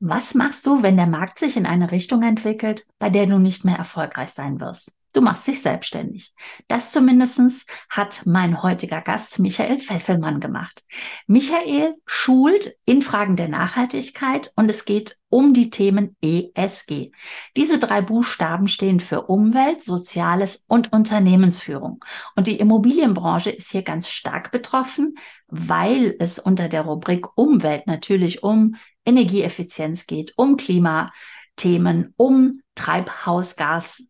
Was 0.00 0.34
machst 0.34 0.66
du, 0.66 0.82
wenn 0.82 0.96
der 0.96 1.06
Markt 1.06 1.38
sich 1.38 1.56
in 1.56 1.66
eine 1.66 1.90
Richtung 1.90 2.22
entwickelt, 2.22 2.86
bei 2.98 3.10
der 3.10 3.26
du 3.26 3.38
nicht 3.38 3.64
mehr 3.64 3.76
erfolgreich 3.76 4.30
sein 4.30 4.60
wirst? 4.60 4.92
Du 5.14 5.22
machst 5.22 5.46
dich 5.46 5.62
selbstständig. 5.62 6.34
Das 6.68 6.90
zumindestens 6.90 7.64
hat 7.88 8.22
mein 8.26 8.62
heutiger 8.62 9.00
Gast 9.00 9.38
Michael 9.38 9.78
Fesselmann 9.78 10.38
gemacht. 10.38 10.84
Michael 11.26 11.94
schult 12.04 12.76
in 12.84 13.00
Fragen 13.00 13.34
der 13.34 13.48
Nachhaltigkeit 13.48 14.52
und 14.54 14.68
es 14.68 14.84
geht 14.84 15.16
um 15.30 15.54
die 15.54 15.70
Themen 15.70 16.14
ESG. 16.20 17.10
Diese 17.56 17.78
drei 17.78 18.02
Buchstaben 18.02 18.68
stehen 18.68 19.00
für 19.00 19.22
Umwelt, 19.22 19.82
Soziales 19.82 20.64
und 20.68 20.92
Unternehmensführung. 20.92 22.04
Und 22.36 22.46
die 22.46 22.58
Immobilienbranche 22.58 23.50
ist 23.50 23.70
hier 23.70 23.82
ganz 23.82 24.10
stark 24.10 24.50
betroffen, 24.50 25.14
weil 25.46 26.16
es 26.18 26.38
unter 26.38 26.68
der 26.68 26.82
Rubrik 26.82 27.26
Umwelt 27.36 27.86
natürlich 27.86 28.42
um 28.42 28.76
Energieeffizienz 29.06 30.06
geht, 30.06 30.34
um 30.36 30.58
Klimathemen, 30.58 32.12
um 32.18 32.60
Treibhausgas 32.74 34.04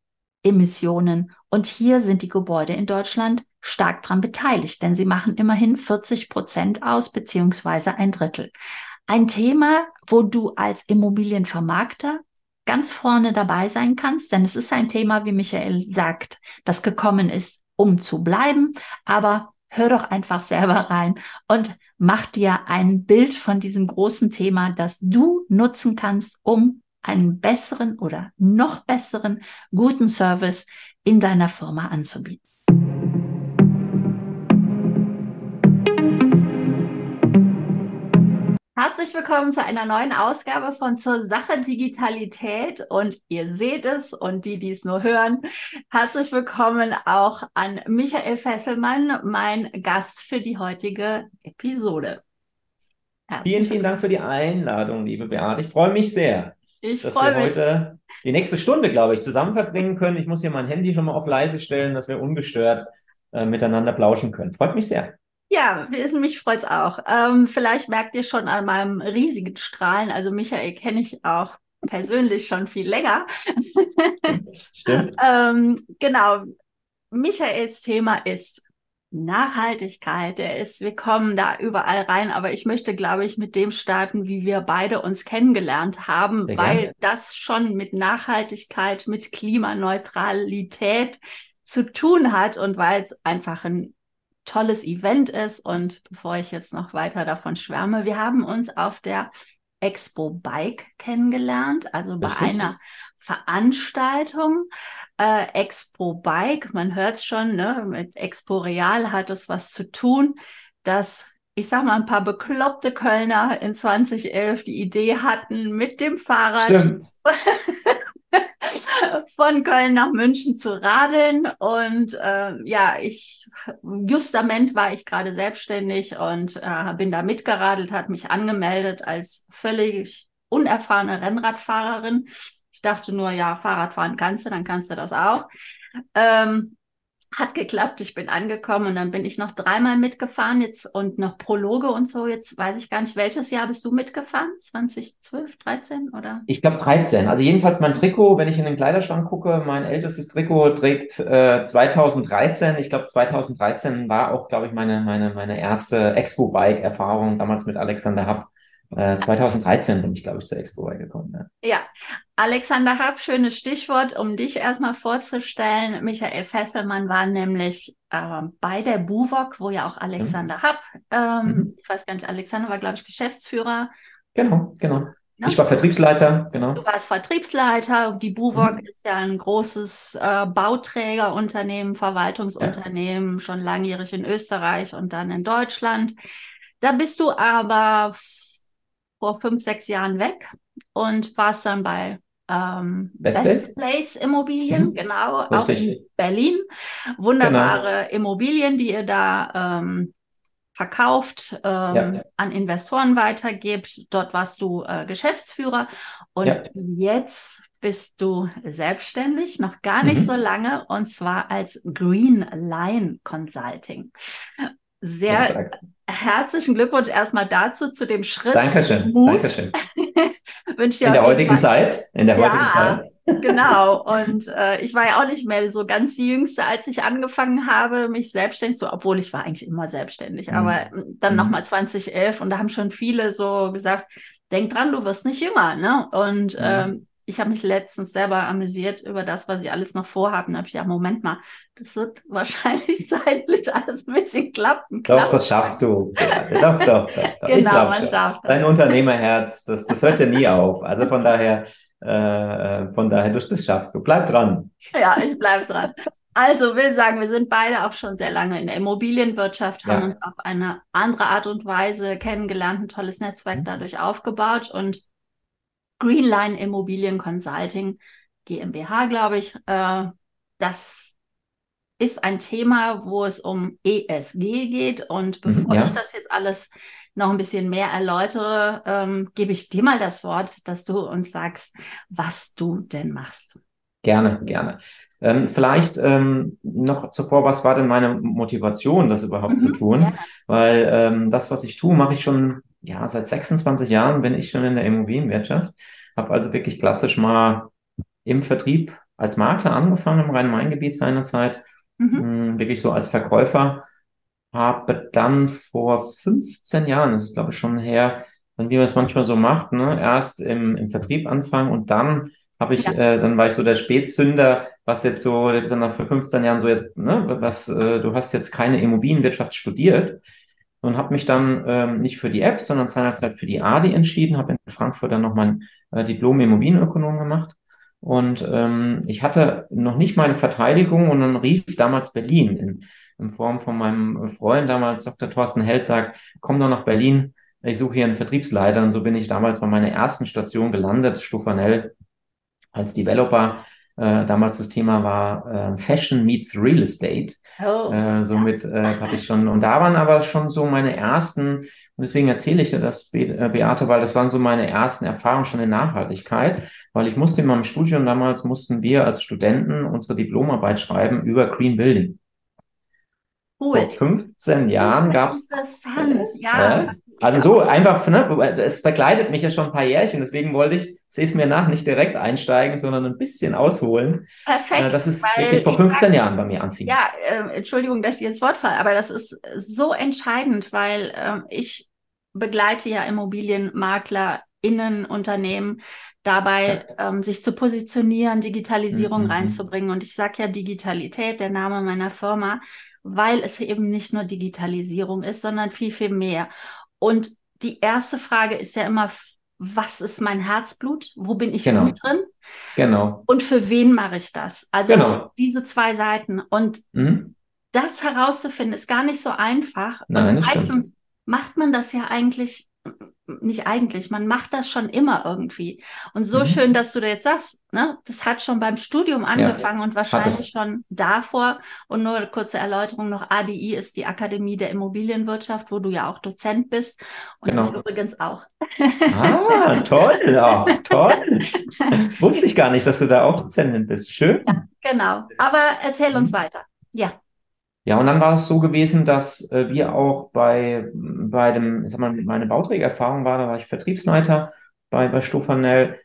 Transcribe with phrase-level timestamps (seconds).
[0.48, 1.32] Emissionen.
[1.48, 6.28] Und hier sind die Gebäude in Deutschland stark dran beteiligt, denn sie machen immerhin 40
[6.28, 8.50] Prozent aus, beziehungsweise ein Drittel.
[9.06, 12.20] Ein Thema, wo du als Immobilienvermarkter
[12.66, 17.30] ganz vorne dabei sein kannst, denn es ist ein Thema, wie Michael sagt, das gekommen
[17.30, 18.74] ist, um zu bleiben.
[19.06, 21.14] Aber hör doch einfach selber rein
[21.48, 27.40] und mach dir ein Bild von diesem großen Thema, das du nutzen kannst, um einen
[27.40, 29.40] besseren oder noch besseren
[29.70, 30.66] guten Service
[31.04, 32.48] in deiner Firma anzubieten.
[38.80, 44.44] Herzlich willkommen zu einer neuen Ausgabe von Zur Sache Digitalität und ihr seht es und
[44.44, 45.40] die, die es nur hören,
[45.90, 52.22] herzlich willkommen auch an Michael Fesselmann, mein Gast für die heutige Episode.
[53.26, 55.60] Herzlich vielen, vielen Dank für die Einladung, liebe Beate.
[55.62, 56.57] Ich freue mich sehr.
[56.80, 57.50] Ich dass wir mich.
[57.50, 60.16] heute die nächste Stunde, glaube ich, zusammen verbringen können.
[60.16, 62.86] Ich muss hier mein Handy schon mal auf leise stellen, dass wir ungestört
[63.32, 64.52] äh, miteinander plauschen können.
[64.52, 65.14] Freut mich sehr.
[65.50, 66.98] Ja, mich freut es auch.
[67.06, 72.46] Ähm, vielleicht merkt ihr schon an meinem riesigen Strahlen, also Michael kenne ich auch persönlich
[72.46, 73.26] schon viel länger.
[74.52, 75.16] Stimmt.
[75.24, 76.44] ähm, genau.
[77.10, 78.62] Michaels Thema ist
[79.10, 83.70] Nachhaltigkeit, der ist, wir kommen da überall rein, aber ich möchte, glaube ich, mit dem
[83.70, 86.94] starten, wie wir beide uns kennengelernt haben, Sehr weil gerne.
[87.00, 91.18] das schon mit Nachhaltigkeit, mit Klimaneutralität
[91.64, 93.94] zu tun hat und weil es einfach ein
[94.44, 95.60] tolles Event ist.
[95.60, 99.30] Und bevor ich jetzt noch weiter davon schwärme, wir haben uns auf der
[99.80, 102.48] Expo Bike kennengelernt, also bei Richtig.
[102.48, 102.78] einer
[103.18, 104.68] Veranstaltung.
[105.16, 107.84] Äh, Expo Bike, man hört es schon, ne?
[107.86, 110.34] mit Expo Real hat es was zu tun,
[110.82, 111.26] dass
[111.58, 116.70] ich sag mal, ein paar bekloppte Kölner in 2011 die Idee hatten, mit dem Fahrrad
[119.36, 121.48] von Köln nach München zu radeln.
[121.58, 123.48] Und äh, ja, ich,
[123.82, 130.28] justament war ich gerade selbstständig und äh, bin da mitgeradelt, hat mich angemeldet als völlig
[130.48, 132.28] unerfahrene Rennradfahrerin.
[132.70, 135.48] Ich dachte nur, ja, Fahrradfahren kannst du, dann kannst du das auch.
[136.14, 136.76] Ähm,
[137.36, 141.36] hat geklappt, ich bin angekommen und dann bin ich noch dreimal mitgefahren jetzt und noch
[141.36, 142.26] Prologe und so.
[142.26, 144.50] Jetzt weiß ich gar nicht, welches Jahr bist du mitgefahren?
[144.58, 146.40] 2012, 13 oder?
[146.46, 147.28] Ich glaube 13.
[147.28, 151.66] Also jedenfalls mein Trikot, wenn ich in den Kleiderschrank gucke, mein ältestes Trikot trägt äh,
[151.66, 152.76] 2013.
[152.78, 158.26] Ich glaube 2013 war auch, glaube ich, meine, meine, meine erste Expo-Bike-Erfahrung damals mit Alexander
[158.26, 158.46] Happ.
[158.90, 161.50] 2013 äh, bin ich, glaube ich, zur Expo gekommen.
[161.62, 161.70] Ja.
[161.70, 161.80] ja,
[162.36, 166.02] Alexander Happ, schönes Stichwort, um dich erstmal vorzustellen.
[166.04, 170.62] Michael Fesselmann war nämlich äh, bei der BUWOG, wo ja auch Alexander mhm.
[170.62, 171.74] Happ, ähm, mhm.
[171.76, 173.90] ich weiß gar nicht, Alexander war, glaube ich, Geschäftsführer.
[174.32, 175.08] Genau, genau.
[175.36, 175.48] Ja?
[175.48, 176.72] Ich war Vertriebsleiter, genau.
[176.72, 178.18] Du warst Vertriebsleiter.
[178.20, 178.86] Die BUWOG mhm.
[178.86, 183.40] ist ja ein großes äh, Bauträgerunternehmen, Verwaltungsunternehmen, ja.
[183.40, 186.14] schon langjährig in Österreich und dann in Deutschland.
[186.80, 188.14] Da bist du aber
[189.18, 190.50] vor fünf, sechs Jahren weg
[190.92, 192.18] und warst dann bei
[192.48, 194.94] ähm, Best, Best Place Immobilien, mhm.
[194.94, 195.58] genau, Richtig.
[195.58, 196.58] auch in Berlin.
[197.18, 198.16] Wunderbare genau.
[198.16, 200.14] Immobilien, die ihr da ähm,
[200.72, 202.22] verkauft, ähm, ja.
[202.36, 204.12] an Investoren weitergibt.
[204.14, 205.88] Dort warst du äh, Geschäftsführer
[206.32, 206.62] und ja.
[206.74, 210.26] jetzt bist du selbstständig, noch gar nicht mhm.
[210.26, 214.12] so lange, und zwar als Green Line Consulting.
[215.00, 215.78] Sehr Exakt.
[216.08, 218.54] Herzlichen Glückwunsch erstmal dazu, zu dem Schritt.
[218.54, 219.12] Dankeschön.
[219.12, 219.44] Mut.
[219.44, 219.72] Dankeschön.
[220.76, 221.60] Wünsche dir in der heutigen Fall.
[221.60, 222.04] Zeit.
[222.14, 223.12] In der heutigen ja, Zeit.
[223.42, 224.02] genau.
[224.04, 227.66] Und äh, ich war ja auch nicht mehr so ganz die Jüngste, als ich angefangen
[227.66, 230.54] habe, mich selbstständig so, obwohl ich war eigentlich immer selbstständig, mhm.
[230.54, 230.90] aber
[231.20, 231.38] dann mhm.
[231.38, 234.10] nochmal 2011 und da haben schon viele so gesagt,
[234.50, 236.08] denk dran, du wirst nicht jünger, ne?
[236.12, 236.64] Und mhm.
[236.64, 240.48] ähm, ich habe mich letztens selber amüsiert über das, was ich alles noch vorhabe.
[240.48, 241.38] Und habe ich ja, Moment mal,
[241.76, 245.02] das wird wahrscheinlich zeitlich alles ein bisschen klappen.
[245.02, 245.24] klappen.
[245.24, 246.14] Doch, das schaffst du.
[246.60, 247.46] doch, doch, doch.
[247.46, 248.48] Genau, man schafft das.
[248.48, 250.82] Dein Unternehmerherz, das, das hört ja nie auf.
[250.82, 251.66] Also von daher,
[252.00, 254.00] äh, von daher, du, das schaffst du.
[254.00, 254.70] Bleib dran.
[254.94, 255.92] Ja, ich bleib dran.
[256.32, 260.06] Also will sagen, wir sind beide auch schon sehr lange in der Immobilienwirtschaft, haben ja.
[260.06, 263.64] uns auf eine andere Art und Weise kennengelernt, ein tolles Netzwerk mhm.
[263.64, 265.02] dadurch aufgebaut und
[265.98, 267.98] Greenline Immobilien Consulting
[268.44, 269.54] GmbH, glaube ich.
[269.66, 270.06] Äh,
[270.58, 271.16] das
[271.98, 275.08] ist ein Thema, wo es um ESG geht.
[275.08, 275.84] Und mhm, bevor ja.
[275.84, 276.70] ich das jetzt alles
[277.14, 281.32] noch ein bisschen mehr erläutere, ähm, gebe ich dir mal das Wort, dass du uns
[281.32, 281.74] sagst,
[282.08, 283.58] was du denn machst.
[284.02, 284.78] Gerne, gerne.
[285.20, 289.98] Ähm, vielleicht ähm, noch zuvor, was war denn meine Motivation, das überhaupt mhm, zu tun?
[289.98, 290.18] Gerne.
[290.46, 294.50] Weil ähm, das, was ich tue, mache ich schon, ja, seit 26 Jahren bin ich
[294.50, 295.72] schon in der Immobilienwirtschaft.
[296.16, 297.68] Habe also wirklich klassisch mal
[298.24, 301.62] im Vertrieb als Makler angefangen im Rhein-Main-Gebiet seinerzeit,
[301.98, 302.52] mhm.
[302.52, 303.84] mh, wirklich so als Verkäufer.
[304.52, 308.24] Habe dann vor 15 Jahren, das ist glaube ich schon her,
[308.56, 312.74] wie man es manchmal so macht, ne, erst im, im Vertrieb anfangen und dann habe
[312.74, 312.92] ich, ja.
[312.92, 316.66] äh, dann war ich so der Spätzünder, was jetzt so, besonders vor 15 Jahren so
[316.66, 320.20] jetzt, ne, was, äh, du hast jetzt keine Immobilienwirtschaft studiert
[320.80, 324.36] und habe mich dann ähm, nicht für die App, sondern seinerzeit für die ADI entschieden,
[324.36, 327.54] habe in Frankfurt dann noch mein äh, Diplom Immobilienökonom gemacht
[328.00, 332.84] und ähm, ich hatte noch nicht meine Verteidigung und dann rief damals Berlin in,
[333.18, 335.30] in Form von meinem Freund damals, Dr.
[335.30, 339.16] Thorsten Held, sagt, komm doch nach Berlin, ich suche hier einen Vertriebsleiter und so bin
[339.16, 341.96] ich damals bei meiner ersten Station gelandet, Stufanell
[342.70, 343.64] als Developer.
[343.98, 347.34] Äh, damals das Thema war äh, Fashion meets Real Estate.
[347.60, 351.56] Oh, äh, somit äh, hatte ich schon, und da waren aber schon so meine ersten,
[351.56, 355.04] und deswegen erzähle ich dir das, Be äh, Beate, weil das waren so meine ersten
[355.04, 359.84] Erfahrungen schon in Nachhaltigkeit, weil ich musste in meinem Studium damals, mussten wir als Studenten
[359.84, 362.20] unsere Diplomarbeit schreiben über Green Building.
[363.60, 363.80] Cool.
[363.80, 365.50] Vor 15 Jahren gab es.
[365.50, 366.92] Interessant, ja.
[367.20, 368.28] Also so einfach, ne,
[368.58, 371.68] es begleitet mich ja schon ein paar Jährchen, deswegen wollte ich, sehe es mir nach,
[371.68, 374.26] nicht direkt einsteigen, sondern ein bisschen ausholen.
[374.44, 374.82] Perfekt.
[374.82, 376.86] Äh, das ist wirklich vor 15 sag, Jahren bei mir anfing.
[376.86, 381.40] Ja, äh, Entschuldigung, dass ich ins Wort falle, aber das ist so entscheidend, weil äh,
[381.50, 381.88] ich
[382.34, 385.82] begleite ja Immobilienmakler Innenunternehmen
[386.24, 387.08] dabei, ja.
[387.08, 389.26] ähm, sich zu positionieren, Digitalisierung mhm.
[389.26, 389.32] mhm.
[389.32, 389.90] reinzubringen.
[389.90, 392.60] Und ich sage ja Digitalität, der Name meiner Firma,
[393.02, 396.48] weil es eben nicht nur Digitalisierung ist, sondern viel, viel mehr.
[396.98, 397.30] Und
[397.62, 399.10] die erste Frage ist ja immer,
[399.58, 401.10] was ist mein Herzblut?
[401.16, 401.86] Wo bin ich genau.
[401.86, 402.22] gut drin?
[402.76, 403.24] Genau.
[403.26, 404.68] Und für wen mache ich das?
[404.70, 405.32] Also genau.
[405.36, 406.40] diese zwei Seiten.
[406.40, 407.34] Und mhm.
[407.72, 410.02] das herauszufinden, ist gar nicht so einfach.
[410.08, 410.96] Nein, meistens stimmt.
[411.26, 412.68] macht man das ja eigentlich
[413.40, 415.82] nicht eigentlich, man macht das schon immer irgendwie.
[416.14, 416.46] Und so mhm.
[416.46, 419.94] schön, dass du da jetzt sagst, ne, das hat schon beim Studium angefangen ja, und
[419.94, 421.58] wahrscheinlich schon davor.
[421.86, 426.10] Und nur eine kurze Erläuterung noch, ADI ist die Akademie der Immobilienwirtschaft, wo du ja
[426.10, 427.00] auch Dozent bist
[427.40, 427.68] und genau.
[427.68, 428.44] ich übrigens auch.
[429.14, 431.40] Ah, toll, oh, toll.
[432.20, 434.10] Wusste ich gar nicht, dass du da auch Dozentin bist.
[434.10, 434.42] Schön.
[434.46, 435.28] Ja, genau.
[435.38, 436.36] Aber erzähl uns mhm.
[436.36, 436.62] weiter.
[436.92, 437.12] Ja.
[437.88, 441.90] Ja, und dann war es so gewesen, dass äh, wir auch bei, bei dem, ich
[441.90, 444.52] sag mal, meine Bauträgererfahrung war, da war ich Vertriebsleiter
[444.90, 445.98] bei, bei Stofanell.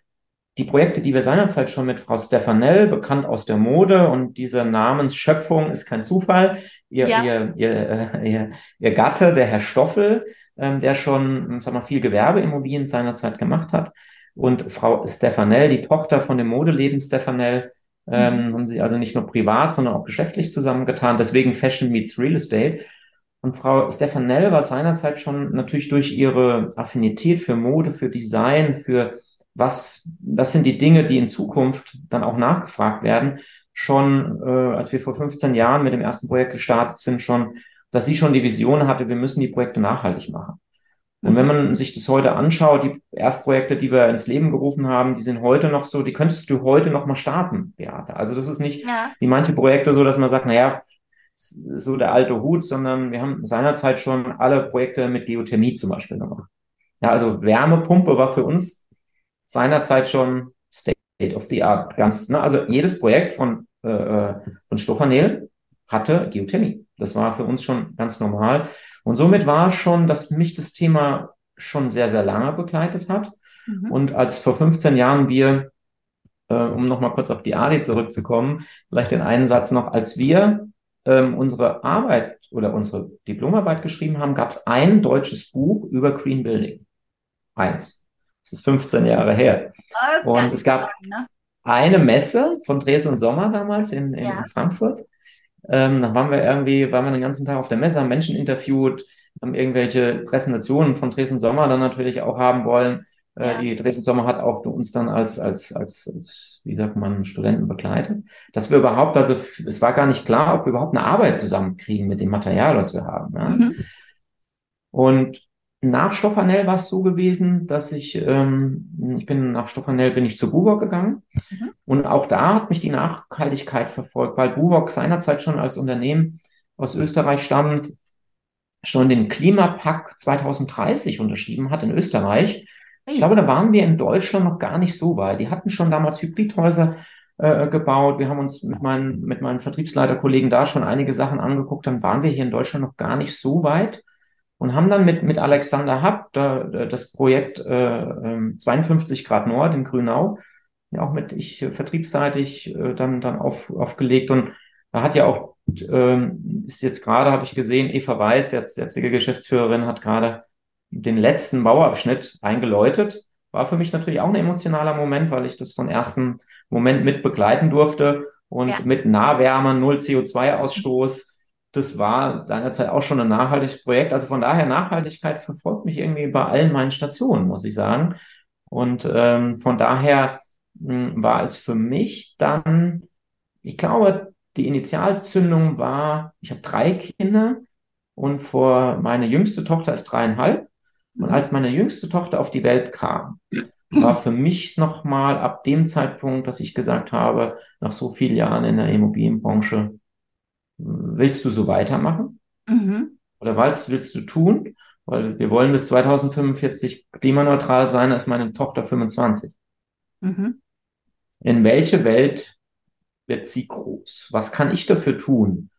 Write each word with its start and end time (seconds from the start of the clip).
Die 0.57 0.63
Projekte, 0.63 1.01
die 1.01 1.13
wir 1.13 1.23
seinerzeit 1.23 1.69
schon 1.69 1.85
mit 1.85 1.99
Frau 1.99 2.17
Stefanell, 2.17 2.87
bekannt 2.87 3.25
aus 3.25 3.43
der 3.43 3.57
Mode, 3.57 4.07
und 4.07 4.37
diese 4.37 4.63
Namensschöpfung 4.63 5.71
ist 5.71 5.85
kein 5.85 6.01
Zufall. 6.01 6.59
Ihr, 6.87 7.09
ja. 7.09 7.21
ihr, 7.21 7.53
ihr, 7.57 7.89
äh, 8.13 8.31
ihr, 8.31 8.51
ihr 8.79 8.93
Gatte, 8.93 9.33
der 9.33 9.47
Herr 9.47 9.59
Stoffel, 9.59 10.25
ähm, 10.55 10.79
der 10.79 10.95
schon, 10.95 11.59
sag 11.59 11.73
mal, 11.73 11.81
viel 11.81 11.99
Gewerbeimmobilien 11.99 12.85
seinerzeit 12.85 13.37
gemacht 13.37 13.73
hat. 13.73 13.91
Und 14.35 14.71
Frau 14.71 15.05
Stefanell, 15.05 15.67
die 15.67 15.81
Tochter 15.81 16.21
von 16.21 16.37
dem 16.37 16.47
Modeleben 16.47 17.01
Stefanell, 17.01 17.73
ähm, 18.07 18.47
mhm. 18.47 18.53
haben 18.53 18.67
sie 18.67 18.81
also 18.81 18.97
nicht 18.97 19.15
nur 19.15 19.25
privat, 19.27 19.73
sondern 19.73 19.93
auch 19.95 20.03
geschäftlich 20.03 20.51
zusammengetan. 20.51 21.17
Deswegen 21.17 21.53
Fashion 21.53 21.89
meets 21.89 22.19
Real 22.19 22.35
Estate. 22.35 22.81
Und 23.41 23.57
Frau 23.57 23.91
Stefanell 23.91 24.51
war 24.51 24.63
seinerzeit 24.63 25.19
schon 25.19 25.51
natürlich 25.51 25.89
durch 25.89 26.13
ihre 26.13 26.73
Affinität 26.77 27.39
für 27.39 27.55
Mode, 27.55 27.93
für 27.93 28.09
Design, 28.09 28.77
für 28.77 29.19
was, 29.55 30.15
was 30.21 30.51
sind 30.51 30.65
die 30.65 30.77
Dinge, 30.77 31.05
die 31.05 31.17
in 31.17 31.27
Zukunft 31.27 31.97
dann 32.09 32.23
auch 32.23 32.37
nachgefragt 32.37 33.03
werden, 33.03 33.39
schon, 33.73 34.41
äh, 34.45 34.49
als 34.49 34.91
wir 34.91 34.99
vor 34.99 35.15
15 35.15 35.55
Jahren 35.55 35.83
mit 35.83 35.93
dem 35.93 36.01
ersten 36.01 36.27
Projekt 36.27 36.53
gestartet 36.53 36.97
sind, 36.97 37.21
schon, 37.21 37.57
dass 37.91 38.05
sie 38.05 38.15
schon 38.15 38.33
die 38.33 38.43
Vision 38.43 38.87
hatte, 38.87 39.09
wir 39.09 39.15
müssen 39.15 39.41
die 39.41 39.49
Projekte 39.49 39.79
nachhaltig 39.79 40.29
machen. 40.29 40.59
Und 41.23 41.37
wenn 41.37 41.47
man 41.47 41.73
sich 41.73 41.93
das 41.93 42.09
heute 42.09 42.33
anschaut, 42.33 42.83
die 42.83 43.01
Erstprojekte, 43.11 43.77
die 43.77 43.91
wir 43.91 44.09
ins 44.09 44.27
Leben 44.27 44.51
gerufen 44.51 44.87
haben, 44.87 45.15
die 45.15 45.21
sind 45.21 45.41
heute 45.41 45.69
noch 45.69 45.85
so, 45.85 46.03
die 46.03 46.11
könntest 46.11 46.49
du 46.49 46.63
heute 46.63 46.89
noch 46.89 47.05
mal 47.05 47.15
starten, 47.15 47.73
Beate. 47.77 48.17
Also 48.17 48.35
das 48.35 48.47
ist 48.47 48.59
nicht 48.59 48.85
ja. 48.85 49.13
wie 49.19 49.27
manche 49.27 49.53
Projekte 49.53 49.93
so, 49.93 50.03
dass 50.03 50.17
man 50.17 50.27
sagt, 50.27 50.45
naja, 50.45 50.81
so 51.33 51.95
der 51.95 52.11
alte 52.11 52.41
Hut, 52.41 52.65
sondern 52.65 53.13
wir 53.13 53.21
haben 53.21 53.45
seinerzeit 53.45 53.99
schon 53.99 54.33
alle 54.33 54.69
Projekte 54.69 55.07
mit 55.07 55.25
Geothermie 55.25 55.75
zum 55.75 55.91
Beispiel 55.91 56.19
gemacht. 56.19 56.49
Ja, 57.01 57.11
also 57.11 57.41
Wärmepumpe 57.41 58.17
war 58.17 58.33
für 58.33 58.43
uns 58.43 58.85
seinerzeit 59.45 60.09
schon 60.09 60.51
State 60.71 61.35
of 61.35 61.47
the 61.49 61.63
Art. 61.63 61.95
Ganz, 61.95 62.27
ne? 62.27 62.41
Also 62.41 62.65
jedes 62.67 62.99
Projekt 62.99 63.33
von, 63.33 63.67
äh, 63.83 63.89
äh 63.89 64.35
von 64.67 64.77
Stoffanel 64.77 65.49
hatte 65.87 66.29
Geothermie. 66.31 66.85
Das 66.97 67.15
war 67.15 67.33
für 67.33 67.45
uns 67.45 67.63
schon 67.63 67.95
ganz 67.95 68.19
normal. 68.19 68.67
Und 69.03 69.15
somit 69.15 69.45
war 69.45 69.69
schon, 69.69 70.07
dass 70.07 70.31
mich 70.31 70.53
das 70.53 70.73
Thema 70.73 71.33
schon 71.55 71.91
sehr, 71.91 72.09
sehr 72.09 72.23
lange 72.23 72.53
begleitet 72.53 73.09
hat. 73.09 73.31
Mhm. 73.67 73.91
Und 73.91 74.13
als 74.13 74.37
vor 74.37 74.55
15 74.55 74.97
Jahren 74.97 75.29
wir, 75.29 75.71
äh, 76.47 76.55
um 76.55 76.87
nochmal 76.87 77.13
kurz 77.13 77.29
auf 77.29 77.43
die 77.43 77.55
ADI 77.55 77.81
zurückzukommen, 77.81 78.65
vielleicht 78.89 79.11
den 79.11 79.21
einen 79.21 79.47
Satz 79.47 79.71
noch, 79.71 79.87
als 79.87 80.17
wir 80.17 80.67
ähm, 81.05 81.37
unsere 81.37 81.83
Arbeit 81.83 82.39
oder 82.49 82.73
unsere 82.73 83.11
Diplomarbeit 83.27 83.81
geschrieben 83.81 84.19
haben, 84.19 84.35
gab 84.35 84.51
es 84.51 84.65
ein 84.67 85.01
deutsches 85.01 85.51
Buch 85.51 85.85
über 85.91 86.17
Green 86.17 86.43
Building. 86.43 86.85
Eins. 87.55 88.07
Das 88.43 88.53
ist 88.53 88.65
15 88.65 89.05
Jahre 89.05 89.33
her. 89.33 89.71
Und 90.25 90.53
es 90.53 90.63
gab 90.63 90.81
lang, 90.81 90.91
ne? 91.03 91.27
eine 91.63 91.97
Messe 91.97 92.59
von 92.65 92.79
Dres 92.79 93.05
und 93.05 93.17
Sommer 93.17 93.49
damals 93.49 93.91
in, 93.91 94.13
in 94.13 94.25
ja. 94.25 94.43
Frankfurt. 94.51 95.05
Ähm, 95.69 96.01
dann 96.01 96.13
waren 96.13 96.31
wir 96.31 96.43
irgendwie, 96.43 96.91
waren 96.91 97.05
wir 97.05 97.11
den 97.11 97.21
ganzen 97.21 97.45
Tag 97.45 97.57
auf 97.57 97.67
der 97.67 97.77
Messe, 97.77 97.99
haben 97.99 98.09
Menschen 98.09 98.35
interviewt, 98.35 99.05
haben 99.41 99.55
irgendwelche 99.55 100.15
Präsentationen 100.25 100.95
von 100.95 101.09
Dresden 101.09 101.39
Sommer 101.39 101.67
dann 101.67 101.79
natürlich 101.79 102.21
auch 102.21 102.37
haben 102.37 102.65
wollen. 102.65 103.05
Äh, 103.35 103.53
ja. 103.53 103.61
Die 103.61 103.75
Dresden 103.75 104.01
Sommer 104.01 104.25
hat 104.25 104.39
auch 104.39 104.65
uns 104.65 104.91
dann 104.91 105.09
als, 105.09 105.39
als, 105.39 105.73
als, 105.73 106.11
als, 106.13 106.61
wie 106.63 106.75
sagt 106.75 106.95
man, 106.95 107.25
Studenten 107.25 107.67
begleitet. 107.67 108.23
Dass 108.51 108.71
wir 108.71 108.77
überhaupt, 108.77 109.17
also 109.17 109.35
es 109.65 109.81
war 109.81 109.93
gar 109.93 110.05
nicht 110.05 110.25
klar, 110.25 110.55
ob 110.55 110.65
wir 110.65 110.71
überhaupt 110.71 110.95
eine 110.95 111.05
Arbeit 111.05 111.39
zusammenkriegen 111.39 112.07
mit 112.07 112.19
dem 112.19 112.29
Material, 112.29 112.77
was 112.77 112.93
wir 112.93 113.05
haben. 113.05 113.35
Ja? 113.35 113.49
Mhm. 113.49 113.75
Und 114.91 115.41
nach 115.81 116.13
Stoffanell 116.13 116.67
war 116.67 116.75
es 116.75 116.89
so 116.89 117.01
gewesen, 117.01 117.67
dass 117.67 117.91
ich, 117.91 118.15
ähm, 118.15 119.17
ich 119.17 119.25
bin 119.25 119.51
nach 119.51 119.67
Stoffanell 119.67 120.11
bin 120.11 120.25
ich 120.25 120.37
zu 120.37 120.51
Bubock 120.51 120.79
gegangen 120.81 121.23
mhm. 121.49 121.72
Und 121.93 122.07
auch 122.07 122.25
da 122.25 122.55
hat 122.55 122.69
mich 122.69 122.79
die 122.79 122.89
Nachhaltigkeit 122.89 123.87
verfolgt, 123.87 124.35
weil 124.35 124.49
Bubock 124.49 124.89
seinerzeit 124.89 125.43
schon 125.43 125.59
als 125.59 125.77
Unternehmen 125.77 126.39
aus 126.75 126.95
Österreich 126.95 127.43
stammt, 127.43 127.93
schon 128.83 129.09
den 129.09 129.29
Klimapakt 129.29 130.19
2030 130.19 131.19
unterschrieben 131.19 131.69
hat 131.69 131.83
in 131.83 131.91
Österreich. 131.91 132.67
Ich 133.05 133.17
glaube, 133.17 133.35
da 133.35 133.45
waren 133.45 133.73
wir 133.73 133.83
in 133.83 133.99
Deutschland 133.99 134.43
noch 134.43 134.57
gar 134.57 134.79
nicht 134.79 134.97
so 134.97 135.17
weit. 135.17 135.39
Die 135.39 135.49
hatten 135.49 135.69
schon 135.69 135.91
damals 135.91 136.19
Hybridhäuser 136.19 136.95
äh, 137.37 137.67
gebaut. 137.67 138.17
Wir 138.17 138.27
haben 138.27 138.39
uns 138.39 138.63
mit 138.63 138.81
meinen, 138.81 139.21
mit 139.21 139.41
meinen 139.41 139.59
Vertriebsleiterkollegen 139.59 140.49
da 140.49 140.65
schon 140.65 140.83
einige 140.83 141.13
Sachen 141.13 141.39
angeguckt. 141.39 141.85
Dann 141.85 142.01
waren 142.01 142.23
wir 142.23 142.31
hier 142.31 142.43
in 142.43 142.51
Deutschland 142.51 142.83
noch 142.83 142.97
gar 142.97 143.17
nicht 143.17 143.37
so 143.37 143.61
weit 143.61 144.03
und 144.57 144.73
haben 144.73 144.89
dann 144.89 145.05
mit, 145.05 145.21
mit 145.21 145.37
Alexander 145.37 146.01
Happ 146.01 146.33
da, 146.33 146.63
das 146.63 147.11
Projekt 147.11 147.59
äh, 147.59 148.51
52 148.57 149.19
ähm, 149.19 149.25
Grad 149.27 149.45
Nord 149.45 149.75
in 149.75 149.83
Grünau, 149.83 150.39
auch 150.99 151.13
mit 151.13 151.31
ich 151.33 151.61
äh, 151.61 151.71
vertriebsseitig 151.71 152.75
äh, 152.75 152.93
dann, 152.93 153.21
dann 153.21 153.39
auf, 153.39 153.69
aufgelegt. 153.69 154.31
Und 154.31 154.53
da 154.91 155.01
hat 155.01 155.15
ja 155.15 155.25
auch, 155.25 155.55
ähm, 155.89 156.65
ist 156.67 156.81
jetzt 156.81 157.03
gerade, 157.03 157.31
habe 157.31 157.43
ich 157.43 157.55
gesehen, 157.55 157.89
Eva 157.89 158.17
Weiß, 158.17 158.51
jetzt 158.51 158.77
jetzige 158.77 159.11
Geschäftsführerin, 159.11 159.85
hat 159.85 160.01
gerade 160.01 160.43
den 160.89 161.17
letzten 161.17 161.63
Bauabschnitt 161.63 162.37
eingeläutet. 162.41 163.25
War 163.51 163.67
für 163.67 163.77
mich 163.77 163.93
natürlich 163.93 164.19
auch 164.19 164.29
ein 164.29 164.35
emotionaler 164.35 164.95
Moment, 164.95 165.31
weil 165.31 165.45
ich 165.45 165.57
das 165.57 165.73
von 165.73 165.89
ersten 165.89 166.39
Moment 166.69 167.05
mit 167.05 167.23
begleiten 167.23 167.69
durfte 167.69 168.27
und 168.49 168.69
ja. 168.69 168.79
mit 168.83 169.05
Nahwärme, 169.05 169.73
null 169.73 169.97
CO2-Ausstoß 169.97 171.33
das 171.73 171.97
war 171.97 172.45
seinerzeit 172.45 172.89
auch 172.89 173.01
schon 173.01 173.19
ein 173.19 173.27
nachhaltiges 173.27 173.83
Projekt. 173.83 174.13
Also 174.13 174.27
von 174.27 174.41
daher, 174.41 174.65
Nachhaltigkeit 174.67 175.39
verfolgt 175.39 175.85
mich 175.85 175.97
irgendwie 175.97 176.27
bei 176.27 176.45
allen 176.45 176.71
meinen 176.71 176.91
Stationen, 176.91 177.47
muss 177.47 177.65
ich 177.65 177.73
sagen. 177.73 178.15
Und 178.69 179.09
ähm, 179.11 179.57
von 179.57 179.77
daher 179.77 180.39
war 180.83 181.43
es 181.43 181.57
für 181.57 181.75
mich 181.75 182.35
dann, 182.37 183.03
ich 183.61 183.77
glaube, 183.77 184.33
die 184.57 184.67
Initialzündung 184.67 185.77
war, 185.77 186.33
ich 186.41 186.51
habe 186.51 186.61
drei 186.61 186.93
Kinder 186.93 187.57
und 188.15 188.39
vor 188.39 188.97
meine 188.97 189.25
jüngste 189.25 189.63
Tochter 189.63 189.93
ist 189.93 190.03
dreieinhalb. 190.05 190.67
Und 191.15 191.29
als 191.29 191.51
meine 191.51 191.69
jüngste 191.69 192.09
Tochter 192.09 192.39
auf 192.39 192.49
die 192.49 192.63
Welt 192.63 192.91
kam, 192.91 193.39
war 193.91 194.15
für 194.15 194.31
mich 194.31 194.77
nochmal 194.77 195.37
ab 195.37 195.63
dem 195.63 195.85
Zeitpunkt, 195.85 196.47
dass 196.47 196.59
ich 196.59 196.73
gesagt 196.73 197.11
habe, 197.11 197.59
nach 197.79 197.91
so 197.91 198.09
vielen 198.09 198.35
Jahren 198.35 198.63
in 198.63 198.77
der 198.77 198.89
Immobilienbranche, 198.89 199.99
willst 200.77 201.45
du 201.45 201.51
so 201.51 201.67
weitermachen? 201.67 202.39
Mhm. 202.67 203.19
Oder 203.39 203.55
was 203.55 203.89
willst 203.89 204.15
du 204.15 204.21
tun? 204.21 204.75
Weil 205.05 205.37
wir 205.37 205.49
wollen 205.49 205.71
bis 205.71 205.87
2045 205.87 207.07
klimaneutral 207.11 207.89
sein, 207.89 208.11
als 208.11 208.25
meine 208.25 208.53
Tochter 208.53 208.85
25. 208.85 209.53
Mhm. 210.21 210.61
In 211.43 211.63
welche 211.63 212.03
Welt 212.03 212.55
wird 213.27 213.47
sie 213.47 213.67
groß? 213.67 214.29
Was 214.31 214.51
kann 214.51 214.71
ich 214.71 214.85
dafür 214.85 215.17
tun? 215.17 215.69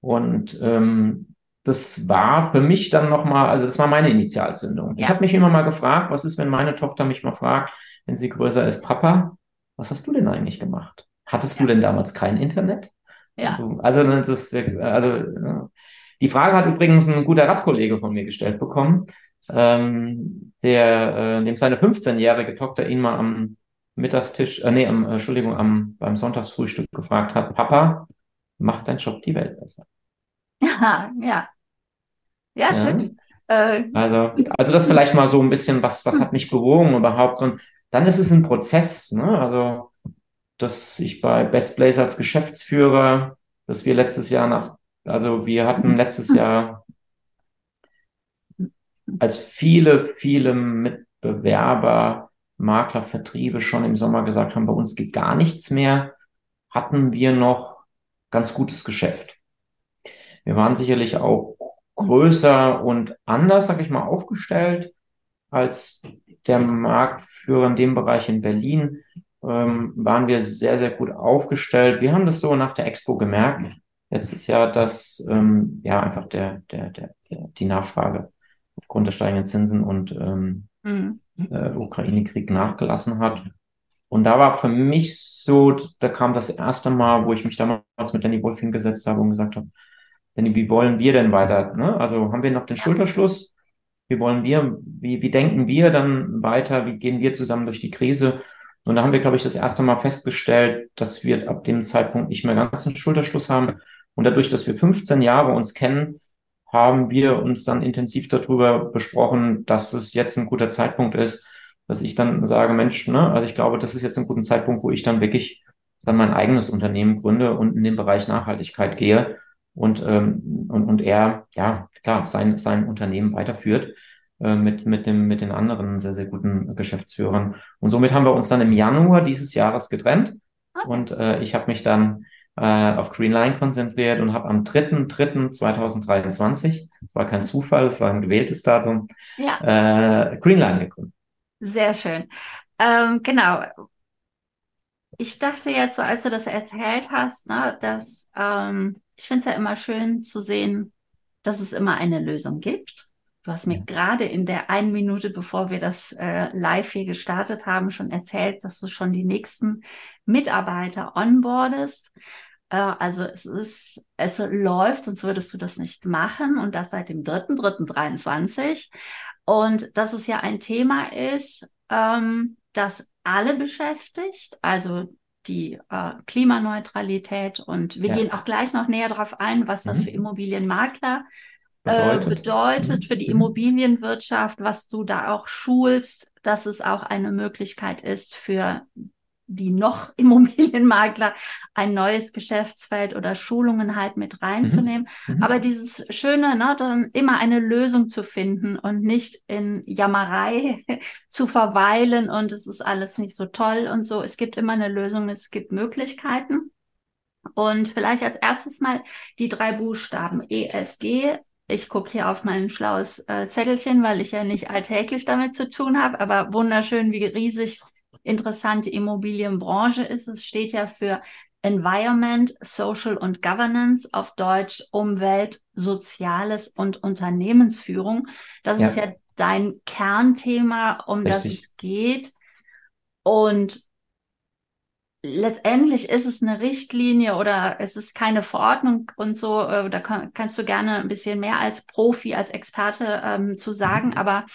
Und 0.00 0.58
ähm, 0.62 1.34
das 1.64 2.08
war 2.08 2.52
für 2.52 2.60
mich 2.60 2.90
dann 2.90 3.10
nochmal, 3.10 3.50
also 3.50 3.66
das 3.66 3.78
war 3.78 3.86
meine 3.86 4.10
Initialzündung. 4.10 4.96
Ja. 4.96 5.04
Ich 5.04 5.08
habe 5.08 5.20
mich 5.20 5.34
immer 5.34 5.50
mal 5.50 5.62
gefragt, 5.62 6.10
was 6.10 6.24
ist, 6.24 6.38
wenn 6.38 6.48
meine 6.48 6.74
Tochter 6.74 7.04
mich 7.04 7.22
mal 7.22 7.34
fragt, 7.34 7.72
wenn 8.06 8.16
sie 8.16 8.30
größer 8.30 8.66
ist, 8.66 8.82
Papa, 8.82 9.36
was 9.76 9.90
hast 9.90 10.06
du 10.06 10.12
denn 10.12 10.28
eigentlich 10.28 10.58
gemacht? 10.58 11.06
Hattest 11.26 11.60
ja. 11.60 11.66
du 11.66 11.72
denn 11.72 11.82
damals 11.82 12.14
kein 12.14 12.38
Internet? 12.38 12.90
Ja. 13.36 13.58
Also, 13.78 14.02
das 14.04 14.28
ist, 14.28 14.54
also 14.54 15.68
die 16.20 16.28
Frage 16.28 16.56
hat 16.56 16.66
übrigens 16.66 17.08
ein 17.08 17.24
guter 17.24 17.48
Radkollege 17.48 17.98
von 17.98 18.12
mir 18.12 18.24
gestellt 18.24 18.58
bekommen, 18.58 19.06
ähm, 19.50 20.52
der, 20.62 21.40
äh, 21.40 21.44
dem 21.44 21.56
seine 21.56 21.76
15-jährige 21.76 22.56
Tochter 22.56 22.88
ihn 22.88 23.00
mal 23.00 23.18
am 23.18 23.56
Mittagstisch, 24.00 24.60
äh, 24.62 24.70
nee, 24.70 24.86
am, 24.86 25.06
äh, 25.06 25.12
Entschuldigung, 25.12 25.56
am, 25.56 25.96
beim 25.98 26.16
Sonntagsfrühstück 26.16 26.90
gefragt 26.92 27.34
hat, 27.34 27.54
Papa, 27.54 28.08
macht 28.58 28.88
dein 28.88 28.98
Job 28.98 29.22
die 29.22 29.34
Welt 29.34 29.58
besser? 29.60 29.84
Ja, 30.62 31.10
ja. 31.20 31.48
Ja, 32.54 32.72
schön. 32.72 33.18
Äh, 33.46 33.84
also, 33.94 34.32
also 34.58 34.72
das 34.72 34.86
vielleicht 34.86 35.14
mal 35.14 35.26
so 35.28 35.42
ein 35.42 35.50
bisschen, 35.50 35.82
was, 35.82 36.04
was 36.06 36.20
hat 36.20 36.32
mich 36.32 36.50
bewogen 36.50 36.94
überhaupt? 36.94 37.42
Und 37.42 37.60
dann 37.90 38.06
ist 38.06 38.18
es 38.18 38.30
ein 38.30 38.42
Prozess, 38.42 39.10
ne? 39.12 39.38
Also 39.38 39.90
dass 40.58 40.98
ich 40.98 41.20
bei 41.20 41.44
Best 41.44 41.76
Place 41.76 41.98
als 41.98 42.16
Geschäftsführer, 42.16 43.36
dass 43.66 43.84
wir 43.84 43.94
letztes 43.94 44.30
Jahr 44.30 44.46
nach, 44.46 44.76
also 45.04 45.46
wir 45.46 45.66
hatten 45.66 45.96
letztes 45.96 46.34
Jahr, 46.34 46.84
als 49.18 49.38
viele, 49.38 50.14
viele 50.18 50.54
Mitbewerber, 50.54 52.29
Makler, 52.60 53.02
Vertriebe 53.02 53.60
schon 53.60 53.84
im 53.84 53.96
Sommer 53.96 54.24
gesagt 54.24 54.54
haben, 54.54 54.66
bei 54.66 54.72
uns 54.72 54.94
geht 54.94 55.12
gar 55.12 55.34
nichts 55.34 55.70
mehr, 55.70 56.14
hatten 56.70 57.12
wir 57.12 57.32
noch 57.32 57.78
ganz 58.30 58.54
gutes 58.54 58.84
Geschäft. 58.84 59.36
Wir 60.44 60.56
waren 60.56 60.74
sicherlich 60.74 61.16
auch 61.16 61.56
größer 61.96 62.82
und 62.84 63.16
anders, 63.26 63.66
sag 63.66 63.80
ich 63.80 63.90
mal, 63.90 64.02
aufgestellt 64.02 64.92
als 65.50 66.02
der 66.46 66.58
Marktführer 66.58 67.66
in 67.66 67.76
dem 67.76 67.94
Bereich 67.94 68.28
in 68.28 68.40
Berlin 68.40 69.02
ähm, 69.42 69.92
waren 69.96 70.26
wir 70.26 70.40
sehr, 70.40 70.78
sehr 70.78 70.90
gut 70.90 71.10
aufgestellt. 71.10 72.00
Wir 72.00 72.12
haben 72.12 72.26
das 72.26 72.40
so 72.40 72.54
nach 72.56 72.74
der 72.74 72.86
Expo 72.86 73.16
gemerkt, 73.16 73.74
letztes 74.10 74.46
Jahr, 74.46 74.70
dass 74.72 75.24
ähm, 75.28 75.80
ja 75.82 76.00
einfach 76.00 76.28
der, 76.28 76.62
der, 76.70 76.90
der, 76.90 77.14
der, 77.30 77.48
die 77.58 77.64
Nachfrage 77.64 78.32
aufgrund 78.76 79.06
der 79.06 79.12
steigenden 79.12 79.46
Zinsen 79.46 79.82
und 79.82 80.12
ähm, 80.12 80.68
mhm. 80.82 81.20
Äh, 81.50 81.70
Ukraine-Krieg 81.74 82.50
nachgelassen 82.50 83.18
hat. 83.20 83.44
Und 84.08 84.24
da 84.24 84.38
war 84.38 84.58
für 84.58 84.68
mich 84.68 85.20
so, 85.20 85.76
da 86.00 86.08
kam 86.08 86.34
das 86.34 86.50
erste 86.50 86.90
Mal, 86.90 87.26
wo 87.26 87.32
ich 87.32 87.44
mich 87.44 87.56
damals 87.56 88.12
mit 88.12 88.24
Danny 88.24 88.42
Wolf 88.42 88.60
hingesetzt 88.60 89.06
habe 89.06 89.20
und 89.20 89.30
gesagt 89.30 89.56
habe, 89.56 89.68
Danny, 90.34 90.54
wie 90.54 90.68
wollen 90.68 90.98
wir 90.98 91.12
denn 91.12 91.32
weiter? 91.32 91.74
Ne? 91.74 91.96
Also 91.98 92.32
haben 92.32 92.42
wir 92.42 92.50
noch 92.50 92.66
den 92.66 92.76
Schulterschluss? 92.76 93.54
Wie 94.08 94.18
wollen 94.18 94.42
wir, 94.42 94.78
wie, 94.84 95.22
wie 95.22 95.30
denken 95.30 95.68
wir 95.68 95.90
dann 95.90 96.42
weiter? 96.42 96.86
Wie 96.86 96.98
gehen 96.98 97.20
wir 97.20 97.32
zusammen 97.32 97.66
durch 97.66 97.80
die 97.80 97.90
Krise? 97.90 98.42
Und 98.84 98.96
da 98.96 99.02
haben 99.02 99.12
wir, 99.12 99.20
glaube 99.20 99.36
ich, 99.36 99.42
das 99.42 99.54
erste 99.54 99.82
Mal 99.82 99.98
festgestellt, 99.98 100.90
dass 100.96 101.22
wir 101.22 101.48
ab 101.48 101.64
dem 101.64 101.84
Zeitpunkt 101.84 102.28
nicht 102.28 102.44
mehr 102.44 102.54
ganz 102.54 102.86
einen 102.86 102.96
Schulterschluss 102.96 103.50
haben. 103.50 103.74
Und 104.14 104.24
dadurch, 104.24 104.48
dass 104.48 104.66
wir 104.66 104.74
15 104.74 105.22
Jahre 105.22 105.52
uns 105.52 105.74
kennen, 105.74 106.16
haben 106.72 107.10
wir 107.10 107.42
uns 107.42 107.64
dann 107.64 107.82
intensiv 107.82 108.28
darüber 108.28 108.90
besprochen, 108.92 109.66
dass 109.66 109.92
es 109.92 110.14
jetzt 110.14 110.38
ein 110.38 110.46
guter 110.46 110.70
Zeitpunkt 110.70 111.14
ist, 111.14 111.46
dass 111.88 112.02
ich 112.02 112.14
dann 112.14 112.46
sage, 112.46 112.72
Mensch, 112.72 113.08
ne, 113.08 113.30
also 113.32 113.44
ich 113.44 113.54
glaube, 113.54 113.78
das 113.78 113.94
ist 113.94 114.02
jetzt 114.02 114.18
ein 114.18 114.26
guter 114.26 114.42
Zeitpunkt, 114.42 114.82
wo 114.82 114.90
ich 114.90 115.02
dann 115.02 115.20
wirklich 115.20 115.64
dann 116.02 116.16
mein 116.16 116.32
eigenes 116.32 116.70
Unternehmen 116.70 117.20
gründe 117.20 117.58
und 117.58 117.76
in 117.76 117.84
den 117.84 117.96
Bereich 117.96 118.28
Nachhaltigkeit 118.28 118.96
gehe 118.96 119.38
und, 119.74 120.04
ähm, 120.06 120.68
und, 120.70 120.84
und 120.84 121.02
er, 121.02 121.46
ja, 121.54 121.88
klar, 122.02 122.26
sein, 122.26 122.58
sein 122.58 122.88
Unternehmen 122.88 123.32
weiterführt. 123.32 123.94
Äh, 124.40 124.56
mit, 124.56 124.86
mit, 124.86 125.06
dem, 125.06 125.28
mit 125.28 125.42
den 125.42 125.52
anderen 125.52 126.00
sehr, 126.00 126.14
sehr 126.14 126.24
guten 126.24 126.74
Geschäftsführern. 126.74 127.56
Und 127.78 127.90
somit 127.90 128.12
haben 128.12 128.24
wir 128.24 128.32
uns 128.32 128.48
dann 128.48 128.62
im 128.62 128.72
Januar 128.72 129.22
dieses 129.22 129.52
Jahres 129.52 129.90
getrennt. 129.90 130.34
Und 130.86 131.10
äh, 131.10 131.40
ich 131.42 131.54
habe 131.54 131.66
mich 131.66 131.82
dann 131.82 132.24
äh, 132.56 132.94
auf 132.94 133.10
Greenline 133.10 133.58
konzentriert 133.58 134.20
und 134.20 134.32
habe 134.32 134.48
am 134.48 134.64
3.3.2023, 134.64 136.88
das 137.00 137.14
war 137.14 137.26
kein 137.26 137.42
Zufall, 137.42 137.86
es 137.86 138.00
war 138.00 138.10
ein 138.10 138.22
gewähltes 138.22 138.62
Datum, 138.62 139.08
ja. 139.36 140.32
äh, 140.32 140.38
Greenline 140.38 140.80
gegründet. 140.80 141.14
Sehr 141.60 141.94
schön. 141.94 142.28
Ähm, 142.78 143.20
genau. 143.22 143.62
Ich 145.18 145.38
dachte 145.38 145.70
jetzt 145.70 145.96
so, 145.96 146.02
als 146.02 146.22
du 146.22 146.30
das 146.30 146.46
erzählt 146.46 147.10
hast, 147.10 147.46
ne, 147.46 147.76
dass 147.80 148.30
ähm, 148.34 149.02
ich 149.16 149.26
finde 149.26 149.40
es 149.40 149.46
ja 149.46 149.52
immer 149.52 149.76
schön 149.76 150.22
zu 150.22 150.40
sehen, 150.40 150.94
dass 151.42 151.60
es 151.60 151.74
immer 151.74 151.96
eine 151.96 152.20
Lösung 152.20 152.60
gibt 152.60 153.09
Du 153.42 153.52
hast 153.52 153.66
mir 153.66 153.78
ja. 153.78 153.84
gerade 153.86 154.24
in 154.24 154.44
der 154.44 154.68
einen 154.68 154.92
Minute, 154.92 155.30
bevor 155.30 155.70
wir 155.70 155.80
das 155.80 156.12
äh, 156.12 156.48
live 156.52 156.92
hier 156.92 157.06
gestartet 157.06 157.64
haben, 157.64 157.90
schon 157.90 158.10
erzählt, 158.10 158.62
dass 158.64 158.80
du 158.80 158.86
schon 158.86 159.12
die 159.12 159.24
nächsten 159.24 159.82
Mitarbeiter 160.26 161.16
onboardest. 161.16 162.12
Äh, 162.68 162.76
also 162.76 163.22
es 163.24 163.46
ist, 163.46 164.04
es 164.18 164.38
läuft, 164.38 165.06
sonst 165.06 165.24
würdest 165.24 165.52
du 165.54 165.58
das 165.58 165.78
nicht 165.78 166.04
machen 166.04 166.58
und 166.58 166.74
das 166.74 166.90
seit 166.90 167.08
dem 167.08 167.22
3.3.23. 167.22 168.90
Und 169.46 169.96
dass 169.96 170.12
es 170.12 170.26
ja 170.26 170.40
ein 170.40 170.60
Thema 170.60 171.10
ist, 171.12 171.66
ähm, 171.88 172.56
das 172.74 173.10
alle 173.24 173.54
beschäftigt, 173.54 174.58
also 174.60 175.14
die 175.46 175.78
äh, 175.88 176.12
Klimaneutralität 176.26 177.60
und 177.60 178.00
wir 178.00 178.10
ja. 178.10 178.14
gehen 178.14 178.32
auch 178.32 178.44
gleich 178.44 178.74
noch 178.74 178.88
näher 178.88 179.08
darauf 179.08 179.40
ein, 179.40 179.66
was 179.66 179.84
das 179.84 179.98
mhm. 179.98 180.02
für 180.02 180.10
Immobilienmakler 180.10 181.24
bedeutet, 181.90 182.26
äh, 182.26 182.34
bedeutet 182.34 183.04
für 183.04 183.16
die 183.16 183.26
mhm. 183.26 183.32
Immobilienwirtschaft, 183.32 184.60
was 184.60 184.88
du 184.88 185.04
da 185.04 185.32
auch 185.34 185.48
schulst, 185.48 186.32
dass 186.42 186.66
es 186.66 186.80
auch 186.80 187.02
eine 187.02 187.32
Möglichkeit 187.32 188.00
ist 188.02 188.34
für 188.34 188.86
die 189.50 189.70
noch 189.70 190.12
Immobilienmakler 190.16 191.34
ein 191.74 191.92
neues 191.92 192.32
Geschäftsfeld 192.32 193.14
oder 193.14 193.34
Schulungen 193.34 193.96
halt 193.96 194.16
mit 194.16 194.40
reinzunehmen. 194.40 195.08
Mhm. 195.26 195.34
Mhm. 195.34 195.42
Aber 195.42 195.58
dieses 195.58 196.06
Schöne, 196.10 196.56
ne, 196.56 196.76
dann 196.78 197.10
immer 197.12 197.38
eine 197.38 197.58
Lösung 197.58 198.08
zu 198.08 198.22
finden 198.22 198.78
und 198.78 199.02
nicht 199.02 199.42
in 199.48 199.82
Jammerei 199.86 200.76
zu 201.28 201.46
verweilen 201.46 202.30
und 202.30 202.52
es 202.52 202.66
ist 202.66 202.80
alles 202.80 203.18
nicht 203.18 203.36
so 203.36 203.46
toll 203.46 203.88
und 203.92 204.04
so. 204.04 204.22
Es 204.22 204.36
gibt 204.36 204.56
immer 204.56 204.72
eine 204.72 204.88
Lösung, 204.88 205.28
es 205.28 205.50
gibt 205.50 205.72
Möglichkeiten. 205.72 206.70
Und 207.54 207.88
vielleicht 207.88 208.22
als 208.22 208.36
erstes 208.36 208.80
mal 208.80 209.02
die 209.38 209.48
drei 209.48 209.72
Buchstaben 209.72 210.42
ESG. 210.42 211.38
Ich 211.70 211.88
gucke 211.88 212.10
hier 212.10 212.28
auf 212.28 212.44
mein 212.44 212.68
schlaues 212.68 213.24
äh, 213.28 213.48
Zettelchen, 213.48 214.02
weil 214.02 214.20
ich 214.20 214.32
ja 214.32 214.44
nicht 214.44 214.70
alltäglich 214.70 215.24
damit 215.24 215.54
zu 215.54 215.70
tun 215.70 216.02
habe, 216.02 216.20
aber 216.20 216.52
wunderschön, 216.52 217.12
wie 217.12 217.24
riesig 217.24 217.80
interessante 218.22 218.90
Immobilienbranche 218.90 220.02
ist. 220.02 220.28
Es 220.28 220.44
steht 220.44 220.72
ja 220.72 220.86
für 220.86 221.22
Environment, 221.62 222.54
Social 222.60 223.16
und 223.16 223.42
Governance, 223.42 224.08
auf 224.12 224.34
Deutsch 224.34 224.82
Umwelt, 224.90 225.60
Soziales 225.74 226.68
und 226.68 227.02
Unternehmensführung. 227.02 228.26
Das 228.62 228.80
ja. 228.80 228.86
ist 228.86 228.96
ja 228.96 229.12
dein 229.36 229.80
Kernthema, 229.86 231.04
um 231.06 231.20
Richtig. 231.20 231.34
das 231.34 231.44
es 231.44 231.76
geht. 231.76 232.32
Und 233.22 233.82
letztendlich 235.22 236.08
ist 236.08 236.26
es 236.26 236.42
eine 236.42 236.60
Richtlinie 236.60 237.36
oder 237.36 237.76
es 237.78 237.96
ist 237.96 238.14
keine 238.14 238.42
Verordnung 238.42 239.10
und 239.16 239.36
so. 239.36 239.60
Äh, 239.60 239.90
da 239.90 240.00
kann, 240.00 240.32
kannst 240.32 240.58
du 240.58 240.64
gerne 240.64 240.96
ein 240.96 241.08
bisschen 241.08 241.40
mehr 241.40 241.58
als 241.58 241.82
Profi, 241.82 242.34
als 242.34 242.50
Experte 242.50 243.20
ähm, 243.24 243.56
zu 243.56 243.72
sagen. 243.72 244.08
Mhm. 244.08 244.16
Aber 244.16 244.46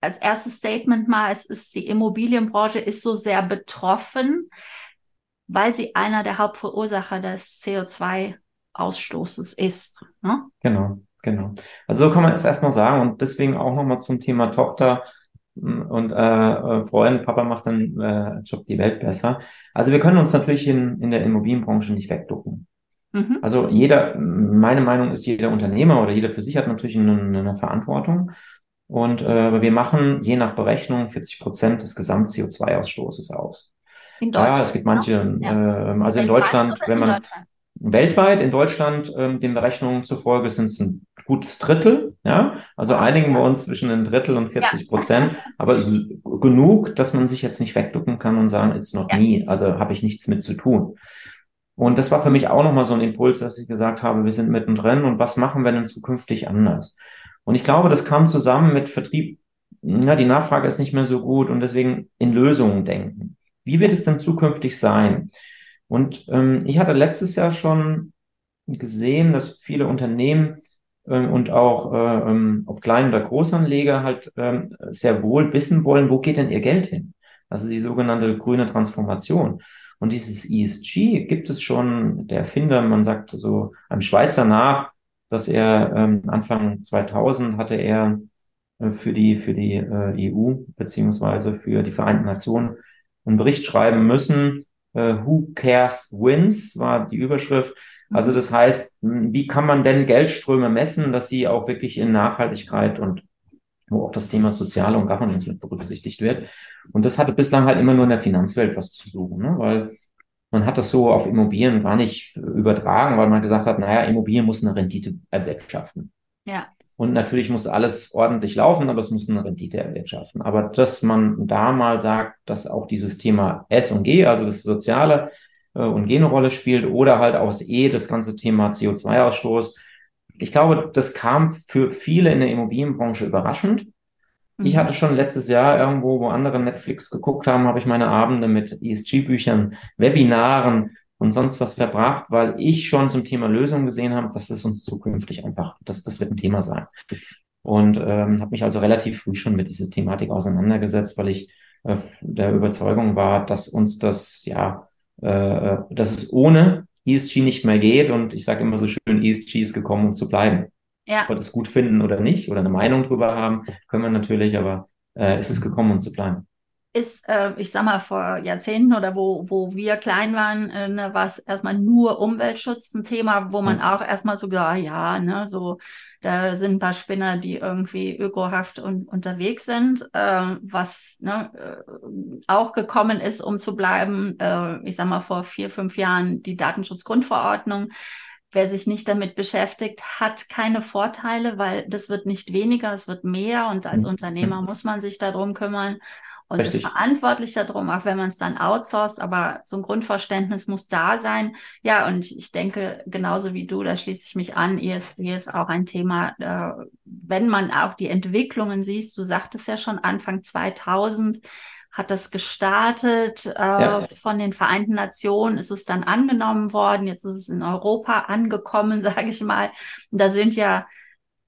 als 0.00 0.18
erstes 0.18 0.56
Statement 0.56 1.08
mal, 1.08 1.30
es 1.30 1.44
ist 1.44 1.74
die 1.74 1.86
Immobilienbranche 1.86 2.78
ist 2.78 3.02
so 3.02 3.14
sehr 3.14 3.42
betroffen, 3.42 4.50
weil 5.46 5.72
sie 5.74 5.94
einer 5.94 6.22
der 6.22 6.38
Hauptverursacher 6.38 7.20
des 7.20 7.60
CO2-Ausstoßes 7.62 9.58
ist. 9.58 10.04
Ne? 10.22 10.44
Genau, 10.60 10.98
genau. 11.22 11.54
Also 11.86 12.04
so 12.04 12.10
kann 12.14 12.22
man 12.22 12.32
es 12.32 12.44
erstmal 12.44 12.72
sagen 12.72 13.02
und 13.02 13.20
deswegen 13.20 13.56
auch 13.56 13.74
nochmal 13.74 14.00
zum 14.00 14.20
Thema 14.20 14.50
Tochter 14.50 15.04
und 15.54 16.12
äh, 16.12 16.14
äh, 16.14 16.86
Freund, 16.86 17.24
Papa 17.24 17.44
macht 17.44 17.66
dann 17.66 17.98
äh, 18.00 18.40
Job 18.44 18.64
die 18.66 18.78
Welt 18.78 19.00
besser. 19.00 19.40
Also 19.74 19.92
wir 19.92 20.00
können 20.00 20.18
uns 20.18 20.32
natürlich 20.32 20.66
in, 20.66 21.00
in 21.00 21.10
der 21.10 21.24
Immobilienbranche 21.24 21.92
nicht 21.92 22.08
wegducken. 22.08 22.66
Mhm. 23.12 23.38
Also 23.42 23.68
jeder, 23.68 24.16
meine 24.16 24.80
Meinung 24.80 25.10
ist, 25.10 25.26
jeder 25.26 25.50
Unternehmer 25.50 26.02
oder 26.02 26.12
jeder 26.12 26.30
für 26.30 26.42
sich 26.42 26.56
hat 26.56 26.68
natürlich 26.68 26.96
eine, 26.96 27.20
eine 27.20 27.56
Verantwortung. 27.56 28.30
Und 28.86 29.22
äh, 29.22 29.60
wir 29.60 29.72
machen 29.72 30.22
je 30.22 30.36
nach 30.36 30.54
Berechnung 30.54 31.10
40 31.10 31.40
Prozent 31.40 31.82
des 31.82 31.94
Gesamt-CO2-Ausstoßes 31.94 33.32
aus. 33.32 33.72
In 34.20 34.32
Deutschland. 34.32 34.56
Ja, 34.56 34.62
es 34.62 34.72
gibt 34.72 34.84
manche, 34.84 35.38
ja. 35.40 35.94
äh, 35.94 36.00
also 36.00 36.20
in 36.20 36.26
Deutschland, 36.26 36.78
wenn 36.86 36.98
man? 36.98 37.22
Weltweit 37.82 38.40
in 38.40 38.50
Deutschland, 38.50 39.10
ähm, 39.16 39.40
den 39.40 39.54
Berechnungen 39.54 40.04
zufolge, 40.04 40.50
sind 40.50 40.66
es 40.66 40.80
ein 40.80 41.06
gutes 41.30 41.58
Drittel. 41.58 42.16
Ja, 42.24 42.56
also 42.76 42.96
einigen 42.96 43.32
wir 43.32 43.40
uns 43.40 43.64
zwischen 43.66 43.88
ein 43.90 44.04
Drittel 44.04 44.36
und 44.36 44.50
40 44.50 44.88
Prozent, 44.88 45.32
ja. 45.32 45.38
aber 45.58 45.80
genug, 46.40 46.96
dass 46.96 47.14
man 47.14 47.28
sich 47.28 47.40
jetzt 47.40 47.60
nicht 47.60 47.76
wegducken 47.76 48.18
kann 48.18 48.36
und 48.36 48.48
sagen, 48.48 48.76
it's 48.76 48.94
not 48.94 49.12
ja. 49.12 49.18
me, 49.18 49.44
also 49.46 49.78
habe 49.78 49.92
ich 49.92 50.02
nichts 50.02 50.26
mit 50.26 50.42
zu 50.42 50.54
tun. 50.54 50.96
Und 51.76 51.98
das 51.98 52.10
war 52.10 52.22
für 52.22 52.30
mich 52.30 52.48
auch 52.48 52.64
nochmal 52.64 52.84
so 52.84 52.94
ein 52.94 53.00
Impuls, 53.00 53.38
dass 53.38 53.58
ich 53.58 53.68
gesagt 53.68 54.02
habe, 54.02 54.24
wir 54.24 54.32
sind 54.32 54.50
mittendrin 54.50 55.04
und 55.04 55.20
was 55.20 55.36
machen 55.36 55.64
wir 55.64 55.70
denn 55.70 55.86
zukünftig 55.86 56.48
anders? 56.48 56.96
Und 57.44 57.54
ich 57.54 57.62
glaube, 57.62 57.88
das 57.88 58.04
kam 58.04 58.26
zusammen 58.26 58.74
mit 58.74 58.88
Vertrieb. 58.88 59.38
Ja, 59.82 60.16
die 60.16 60.26
Nachfrage 60.26 60.66
ist 60.66 60.80
nicht 60.80 60.92
mehr 60.92 61.06
so 61.06 61.22
gut 61.22 61.48
und 61.48 61.60
deswegen 61.60 62.10
in 62.18 62.32
Lösungen 62.32 62.84
denken. 62.84 63.36
Wie 63.64 63.78
wird 63.78 63.92
es 63.92 64.04
denn 64.04 64.18
zukünftig 64.18 64.78
sein? 64.78 65.30
Und 65.86 66.26
ähm, 66.28 66.64
ich 66.66 66.80
hatte 66.80 66.92
letztes 66.92 67.36
Jahr 67.36 67.52
schon 67.52 68.12
gesehen, 68.66 69.32
dass 69.32 69.58
viele 69.58 69.86
Unternehmen 69.86 70.62
und 71.16 71.50
auch, 71.50 71.92
äh, 71.92 72.30
ähm, 72.30 72.64
ob 72.66 72.80
Klein- 72.80 73.08
oder 73.08 73.20
Großanleger 73.20 74.02
halt 74.02 74.32
ähm, 74.36 74.76
sehr 74.90 75.22
wohl 75.22 75.52
wissen 75.52 75.84
wollen, 75.84 76.10
wo 76.10 76.18
geht 76.18 76.36
denn 76.36 76.50
ihr 76.50 76.60
Geld 76.60 76.86
hin? 76.86 77.14
Also 77.48 77.68
die 77.68 77.80
sogenannte 77.80 78.36
grüne 78.38 78.66
Transformation. 78.66 79.62
Und 79.98 80.12
dieses 80.12 80.48
ESG 80.48 81.26
gibt 81.26 81.50
es 81.50 81.60
schon, 81.60 82.26
der 82.26 82.38
Erfinder, 82.38 82.80
man 82.82 83.04
sagt 83.04 83.30
so 83.30 83.72
einem 83.88 84.00
Schweizer 84.00 84.44
nach, 84.44 84.92
dass 85.28 85.48
er 85.48 85.92
ähm, 85.94 86.22
Anfang 86.28 86.82
2000 86.82 87.56
hatte 87.56 87.74
er 87.74 88.18
äh, 88.78 88.92
für 88.92 89.12
die, 89.12 89.36
für 89.36 89.54
die 89.54 89.74
äh, 89.74 90.32
EU 90.32 90.54
beziehungsweise 90.76 91.58
für 91.58 91.82
die 91.82 91.92
Vereinten 91.92 92.24
Nationen 92.24 92.76
einen 93.24 93.36
Bericht 93.36 93.64
schreiben 93.64 94.06
müssen, 94.06 94.64
äh, 94.94 95.14
Who 95.24 95.48
Cares 95.54 96.10
Wins 96.12 96.78
war 96.78 97.06
die 97.08 97.16
Überschrift. 97.16 97.74
Also 98.12 98.32
das 98.32 98.52
heißt, 98.52 98.98
wie 99.02 99.46
kann 99.46 99.66
man 99.66 99.84
denn 99.84 100.06
Geldströme 100.06 100.68
messen, 100.68 101.12
dass 101.12 101.28
sie 101.28 101.46
auch 101.46 101.68
wirklich 101.68 101.96
in 101.96 102.12
Nachhaltigkeit 102.12 102.98
und 102.98 103.22
wo 103.88 104.06
auch 104.06 104.12
das 104.12 104.28
Thema 104.28 104.52
Soziale 104.52 104.96
und 104.96 105.08
Governance 105.08 105.50
mit 105.50 105.60
berücksichtigt 105.60 106.20
wird. 106.20 106.48
Und 106.92 107.04
das 107.04 107.18
hatte 107.18 107.32
bislang 107.32 107.64
halt 107.64 107.78
immer 107.78 107.94
nur 107.94 108.04
in 108.04 108.10
der 108.10 108.20
Finanzwelt 108.20 108.76
was 108.76 108.92
zu 108.92 109.10
suchen, 109.10 109.38
ne? 109.38 109.54
weil 109.58 109.96
man 110.52 110.64
hat 110.64 110.78
das 110.78 110.90
so 110.90 111.12
auf 111.12 111.26
Immobilien 111.26 111.82
gar 111.82 111.96
nicht 111.96 112.36
übertragen, 112.36 113.18
weil 113.18 113.28
man 113.28 113.42
gesagt 113.42 113.66
hat, 113.66 113.78
naja, 113.78 114.02
Immobilien 114.02 114.46
muss 114.46 114.64
eine 114.64 114.74
Rendite 114.74 115.14
erwirtschaften. 115.30 116.12
Ja. 116.44 116.68
Und 116.96 117.12
natürlich 117.12 117.50
muss 117.50 117.66
alles 117.66 118.12
ordentlich 118.14 118.56
laufen, 118.56 118.90
aber 118.90 119.00
es 119.00 119.10
muss 119.10 119.30
eine 119.30 119.44
Rendite 119.44 119.78
erwirtschaften. 119.78 120.42
Aber 120.42 120.64
dass 120.64 121.02
man 121.02 121.46
da 121.46 121.72
mal 121.72 122.00
sagt, 122.00 122.38
dass 122.44 122.66
auch 122.66 122.86
dieses 122.86 123.16
Thema 123.16 123.64
S 123.68 123.90
und 123.90 124.02
G, 124.02 124.26
also 124.26 124.44
das 124.44 124.62
Soziale 124.62 125.30
äh, 125.74 125.80
und 125.80 126.06
G 126.06 126.16
eine 126.16 126.26
Rolle 126.26 126.50
spielt, 126.50 126.86
oder 126.86 127.18
halt 127.18 127.34
aus 127.34 127.66
E 127.66 127.88
das 127.88 128.08
ganze 128.08 128.36
Thema 128.36 128.70
CO2-Ausstoß. 128.70 129.76
Ich 130.38 130.52
glaube, 130.52 130.90
das 130.92 131.14
kam 131.14 131.52
für 131.52 131.90
viele 131.90 132.32
in 132.32 132.40
der 132.40 132.50
Immobilienbranche 132.50 133.26
überraschend. 133.26 133.86
Ich 134.62 134.74
mhm. 134.74 134.78
hatte 134.78 134.92
schon 134.92 135.14
letztes 135.14 135.48
Jahr 135.48 135.78
irgendwo, 135.78 136.20
wo 136.20 136.28
andere 136.28 136.58
Netflix 136.58 137.10
geguckt 137.10 137.46
haben, 137.46 137.64
habe 137.64 137.78
ich 137.78 137.86
meine 137.86 138.08
Abende 138.08 138.48
mit 138.48 138.78
ESG-Büchern, 138.82 139.76
Webinaren 139.96 140.96
und 141.18 141.32
sonst 141.32 141.60
was 141.60 141.74
verbracht, 141.74 142.26
weil 142.30 142.54
ich 142.58 142.88
schon 142.88 143.10
zum 143.10 143.24
Thema 143.24 143.46
Lösung 143.46 143.84
gesehen 143.84 144.14
habe, 144.14 144.30
dass 144.32 144.48
es 144.50 144.64
uns 144.64 144.84
zukünftig 144.84 145.44
einfach, 145.44 145.76
das, 145.84 146.02
das 146.02 146.20
wird 146.20 146.30
ein 146.30 146.36
Thema 146.36 146.62
sein. 146.62 146.86
Und 147.62 147.98
ähm, 147.98 148.40
habe 148.40 148.50
mich 148.50 148.64
also 148.64 148.78
relativ 148.78 149.22
früh 149.22 149.34
schon 149.34 149.54
mit 149.54 149.68
dieser 149.68 149.90
Thematik 149.90 150.30
auseinandergesetzt, 150.30 151.18
weil 151.18 151.28
ich 151.28 151.50
äh, 151.84 151.96
der 152.22 152.52
Überzeugung 152.52 153.16
war, 153.16 153.44
dass 153.44 153.68
uns 153.68 153.98
das, 153.98 154.44
ja, 154.46 154.88
äh, 155.22 155.78
dass 155.90 156.10
es 156.10 156.32
ohne 156.32 156.86
ESG 157.04 157.40
nicht 157.40 157.64
mehr 157.64 157.78
geht. 157.78 158.10
Und 158.10 158.34
ich 158.34 158.44
sage 158.44 158.62
immer 158.62 158.78
so 158.78 158.86
schön, 158.86 159.22
ESG 159.22 159.60
ist 159.60 159.72
gekommen, 159.72 160.08
um 160.08 160.14
zu 160.14 160.28
bleiben. 160.28 160.66
Ja. 161.06 161.22
Ob 161.22 161.30
wir 161.30 161.36
das 161.36 161.52
gut 161.52 161.68
finden 161.68 162.02
oder 162.02 162.20
nicht 162.20 162.50
oder 162.50 162.60
eine 162.60 162.68
Meinung 162.68 163.04
drüber 163.04 163.34
haben, 163.34 163.66
können 163.88 164.02
wir 164.02 164.10
natürlich, 164.10 164.56
aber 164.56 164.88
äh, 165.14 165.36
es 165.36 165.50
ist 165.50 165.60
gekommen, 165.60 165.92
um 165.92 166.00
zu 166.00 166.12
bleiben 166.12 166.46
ist, 166.92 167.28
äh, 167.28 167.52
ich 167.56 167.70
sag 167.70 167.84
mal, 167.84 168.00
vor 168.00 168.38
Jahrzehnten 168.38 168.94
oder 168.94 169.14
wo, 169.14 169.48
wo 169.48 169.74
wir 169.74 169.96
klein 169.96 170.34
waren, 170.34 170.70
äh, 170.70 170.88
ne, 170.88 171.14
war 171.14 171.26
es 171.26 171.38
erstmal 171.38 171.78
nur 171.78 172.18
Umweltschutz 172.18 172.94
ein 172.94 173.04
Thema, 173.04 173.52
wo 173.52 173.62
man 173.62 173.76
mhm. 173.76 173.82
auch 173.82 174.00
erstmal 174.00 174.36
so, 174.36 174.48
ja, 174.48 174.74
ja, 174.74 175.20
ne, 175.20 175.46
so, 175.46 175.78
da 176.20 176.56
sind 176.56 176.72
ein 176.72 176.78
paar 176.80 176.92
Spinner, 176.92 177.38
die 177.38 177.56
irgendwie 177.56 178.16
ökohaft 178.16 178.80
und, 178.80 179.06
unterwegs 179.06 179.66
sind, 179.66 180.02
äh, 180.12 180.56
was 180.62 181.18
ne, 181.20 181.50
äh, 181.54 182.42
auch 182.48 182.72
gekommen 182.72 183.20
ist, 183.20 183.40
um 183.40 183.58
zu 183.58 183.76
bleiben, 183.76 184.36
äh, 184.40 184.80
ich 184.82 184.96
sag 184.96 185.06
mal, 185.06 185.20
vor 185.20 185.44
vier, 185.44 185.70
fünf 185.70 185.96
Jahren 185.96 186.42
die 186.42 186.56
Datenschutzgrundverordnung. 186.56 187.90
Wer 188.52 188.66
sich 188.66 188.88
nicht 188.88 189.06
damit 189.06 189.36
beschäftigt, 189.36 190.02
hat 190.18 190.48
keine 190.48 190.82
Vorteile, 190.82 191.56
weil 191.56 191.86
das 191.88 192.08
wird 192.08 192.26
nicht 192.26 192.52
weniger, 192.52 192.92
es 192.92 193.06
wird 193.06 193.22
mehr 193.22 193.68
und 193.68 193.86
als. 193.86 194.04
Unternehmer 194.04 194.60
muss 194.60 194.82
man 194.82 195.00
sich 195.00 195.18
darum 195.18 195.54
kümmern 195.54 195.98
und 196.50 196.58
Richtig. 196.58 196.82
ist 196.82 196.82
verantwortlich 196.82 197.52
darum, 197.52 197.90
auch 197.90 198.04
wenn 198.04 198.16
man 198.16 198.26
es 198.26 198.36
dann 198.36 198.58
outsourced, 198.58 199.20
aber 199.20 199.60
so 199.62 199.76
ein 199.76 199.82
Grundverständnis 199.82 200.66
muss 200.66 200.88
da 200.88 201.16
sein. 201.18 201.54
Ja, 201.82 202.08
und 202.08 202.28
ich 202.28 202.50
denke, 202.50 203.04
genauso 203.06 203.54
wie 203.54 203.68
du, 203.68 203.84
da 203.84 203.94
schließe 203.94 204.24
ich 204.26 204.34
mich 204.34 204.56
an, 204.56 204.76
ESG 204.76 205.32
ist 205.32 205.54
auch 205.54 205.68
ein 205.68 205.86
Thema, 205.86 206.34
äh, 206.40 206.86
wenn 207.04 207.48
man 207.48 207.70
auch 207.70 207.94
die 207.94 208.08
Entwicklungen 208.08 208.82
siehst, 208.82 209.16
du 209.16 209.22
sagtest 209.22 209.68
ja 209.68 209.76
schon 209.76 210.00
Anfang 210.00 210.42
2000, 210.42 211.38
hat 211.92 212.10
das 212.10 212.32
gestartet. 212.32 213.46
Äh, 213.46 213.52
ja. 213.60 214.00
Von 214.00 214.40
den 214.40 214.52
Vereinten 214.52 214.94
Nationen 214.94 215.56
ist 215.56 215.70
es 215.70 215.84
dann 215.84 216.02
angenommen 216.02 216.72
worden. 216.72 217.06
Jetzt 217.06 217.24
ist 217.24 217.36
es 217.36 217.48
in 217.48 217.62
Europa 217.62 218.24
angekommen, 218.26 219.02
sage 219.02 219.28
ich 219.28 219.40
mal. 219.40 219.70
Da 220.10 220.28
sind 220.28 220.56
ja 220.56 220.88